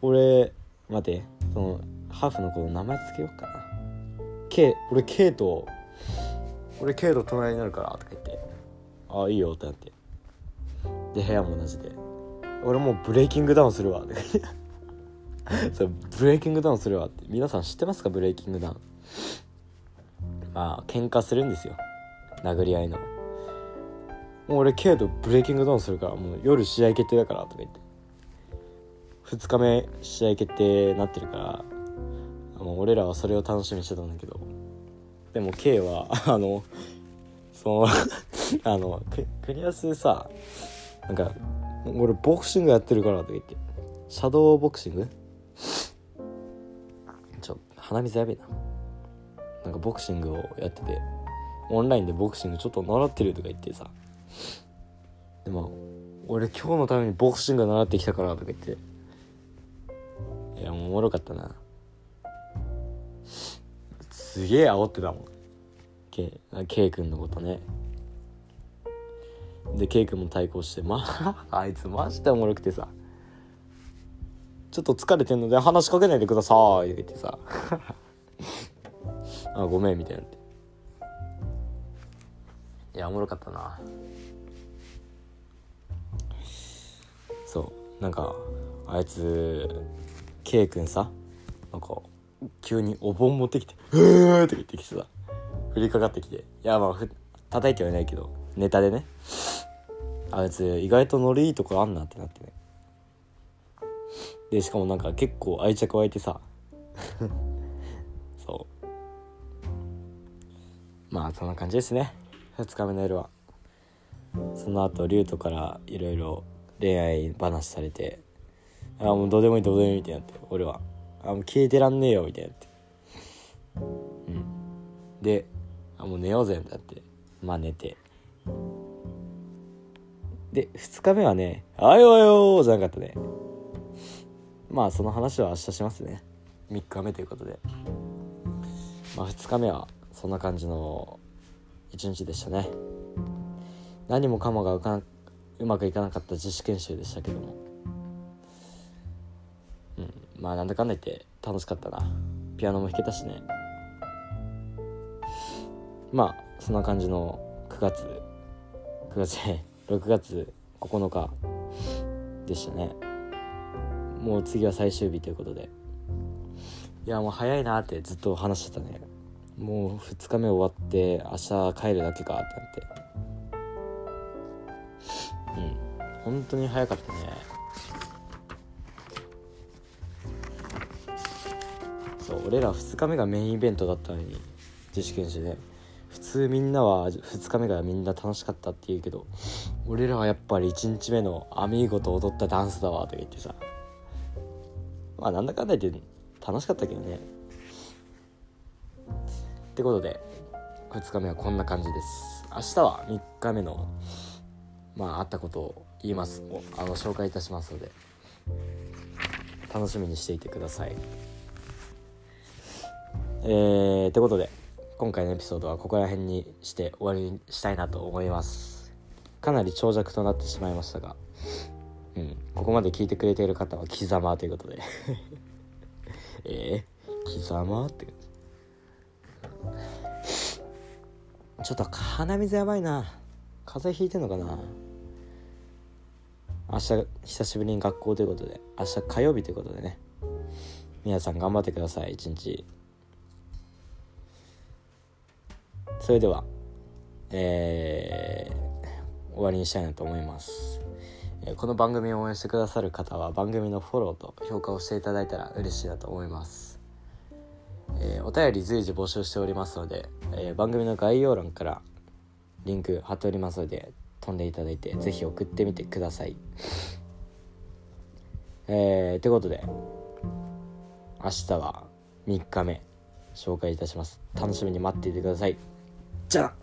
[0.00, 0.52] 俺
[0.88, 1.80] 待てその
[2.10, 3.64] ハーフの子の名前つけようかな。
[4.48, 5.66] K 俺 K と
[6.80, 8.38] 俺 K と隣になるからとか言って。
[9.08, 9.92] ああいいよってなって。
[11.14, 11.90] で部屋も同じで。
[12.64, 14.14] 俺もうブレイキングダウンするわって。
[15.74, 17.24] そうブレイキングダウンするわって。
[17.28, 18.76] 皆さん知ってますかブレイキングダウン。
[20.54, 21.74] まあ喧嘩するんですよ。
[22.44, 22.98] 殴り合いの
[24.48, 27.80] もう俺 K とブレイキングダウンするからもう夜試合決定だからとか言って。
[29.26, 31.36] 2日目試合決定なってるか
[32.58, 34.40] らもう俺らはそれを楽しみにしてたんだけど。
[35.34, 36.64] でも K は あの
[37.52, 37.86] その
[38.64, 39.02] あの
[39.42, 40.30] クリアスさ
[41.02, 41.32] なんか
[41.84, 43.56] 俺ボクシングやってるからとか言って。
[44.08, 45.06] シャドーボクシング？
[47.42, 48.48] ちょ鼻水やべえな。
[49.64, 50.98] なんかボクシングをやってて
[51.68, 53.90] オンラインでボクシングちょっと習ってるとか言ってさ。
[55.44, 55.72] でも
[56.26, 58.76] 俺今日のためにボクシング習ってきたからとか言って。
[60.60, 61.50] いやもうおもろかったな。
[64.10, 65.24] すげえ煽ってたもん。
[66.10, 67.60] K, K 君のことね。
[69.76, 71.04] で K 君も対抗してま
[71.50, 72.88] あ あいつマジでおもろくてさ。
[74.70, 76.54] ちょっと疲れてんので話しかけないでくださ
[76.84, 77.38] い言ってさ。
[79.54, 80.37] あごめんみたいなって。
[82.98, 83.78] いやおもろかったな。
[87.46, 88.02] そう。
[88.02, 88.34] なんか
[88.88, 89.68] あいつ
[90.42, 91.08] K 君さ
[91.70, 92.02] なんか
[92.60, 95.06] 急にお盆持ってきて「うー!」って言ってきてさ
[95.76, 96.38] 降りかかってきて。
[96.38, 97.08] いやまあふ
[97.50, 99.06] 叩いてはいないけどネタでね。
[100.32, 102.52] あいつ意外とノリいいとこあんなってなってね。
[104.50, 106.40] でしかもなんか結構愛着湧いてさ。
[108.44, 108.86] そう。
[111.14, 112.12] まあそんな感じですね。
[112.64, 113.30] 2日目の夜は。
[114.54, 116.44] その後リュウトからいろいろ
[116.80, 118.20] 恋愛話されて
[119.00, 120.80] あもうどうでもいいどうでもいいみたいになって俺は。
[121.24, 122.68] あもう消えてらんねえよみたいになって。
[124.28, 125.22] うん。
[125.22, 125.46] で
[125.98, 127.02] あもう寝ようぜみたいになって。
[127.42, 127.96] まあ寝て。
[130.52, 133.14] で2日目はね「あよあよ」じゃなかったね。
[134.70, 136.24] まあその話は明日しますね。
[136.72, 137.60] 3日目ということで。
[139.16, 141.20] まあ2日目はそんな感じの
[141.90, 142.68] 一日でしたね。
[144.08, 145.00] 何もかもがうか
[145.58, 147.54] うまくいかなかった自主研修でしたけども。
[149.98, 151.98] うんまあなんだかんだ言って楽しかったな。
[152.56, 153.42] ピアノも弾けたしね。
[156.12, 158.22] まあそんな感じの9月
[159.14, 159.38] 9月
[159.88, 161.30] 6月9日
[162.46, 162.94] でしたね。
[164.22, 165.68] もう次は最終日ということで。
[167.06, 169.00] いやもう早いなってずっと話してたね。
[169.58, 171.36] もう2日目終わって明
[171.72, 172.82] 日帰るだけかってなって。
[175.56, 176.32] うん。
[176.32, 177.18] 本当に早かったね。
[182.20, 184.40] そう俺ら2日目がメインイベントだったのに
[184.94, 185.56] 自主研修で。
[186.08, 189.26] 普通みんなは2日目がみんな楽しかったって言うけど
[189.86, 193.54] 俺らはやっぱり1日目のアミーゴと踊ったダンスだわとか言ってさ。
[195.18, 196.00] まあなんだかんだ言って
[196.46, 197.18] 楽しかったけどね。
[199.78, 200.18] ってことで
[200.90, 202.44] 2日目はこんな感じです。
[202.50, 203.86] 明日は3日目の
[204.96, 206.42] まああったことを言います。
[206.76, 207.92] あの紹介いたしますので
[209.72, 210.96] 楽しみにしていてください。
[213.44, 214.50] えー、ってことで
[214.98, 218.92] 今回のエピソードはここら辺にして終わりにしたいなと思います。
[219.40, 221.14] かなり長尺となってしまいましたが
[222.16, 224.80] うんここまで聞いてくれている方は貴様ということで。
[226.46, 228.17] えー、貴様って
[231.64, 233.12] ちょっと鼻水やばいな。
[233.66, 234.58] 風邪ひいてんのかな。
[236.70, 238.60] 明日久しぶりに学校ということで。
[238.78, 239.98] 明日火曜日ということでね。
[241.04, 242.64] 皆さん頑張ってください一日。
[246.00, 246.44] それでは
[247.30, 250.80] えー、終わりにしたいなと思います。
[251.56, 256.67] この番組を応援してくださる方は番組のフォローと評価をしていただいたら嬉しいなと思います。
[258.00, 261.82] えー、お便り随時募集しておりますので、えー、番組の概要欄から
[262.64, 266.36] リンク貼っておりますので飛んでいただいて是非送ってみてください。
[268.68, 269.62] えー、ということで
[271.24, 271.84] 明日は
[272.26, 272.82] 3日目
[273.34, 274.20] 紹介いたします。
[274.34, 275.56] 楽しみに待っていてください。
[276.28, 276.54] じゃあ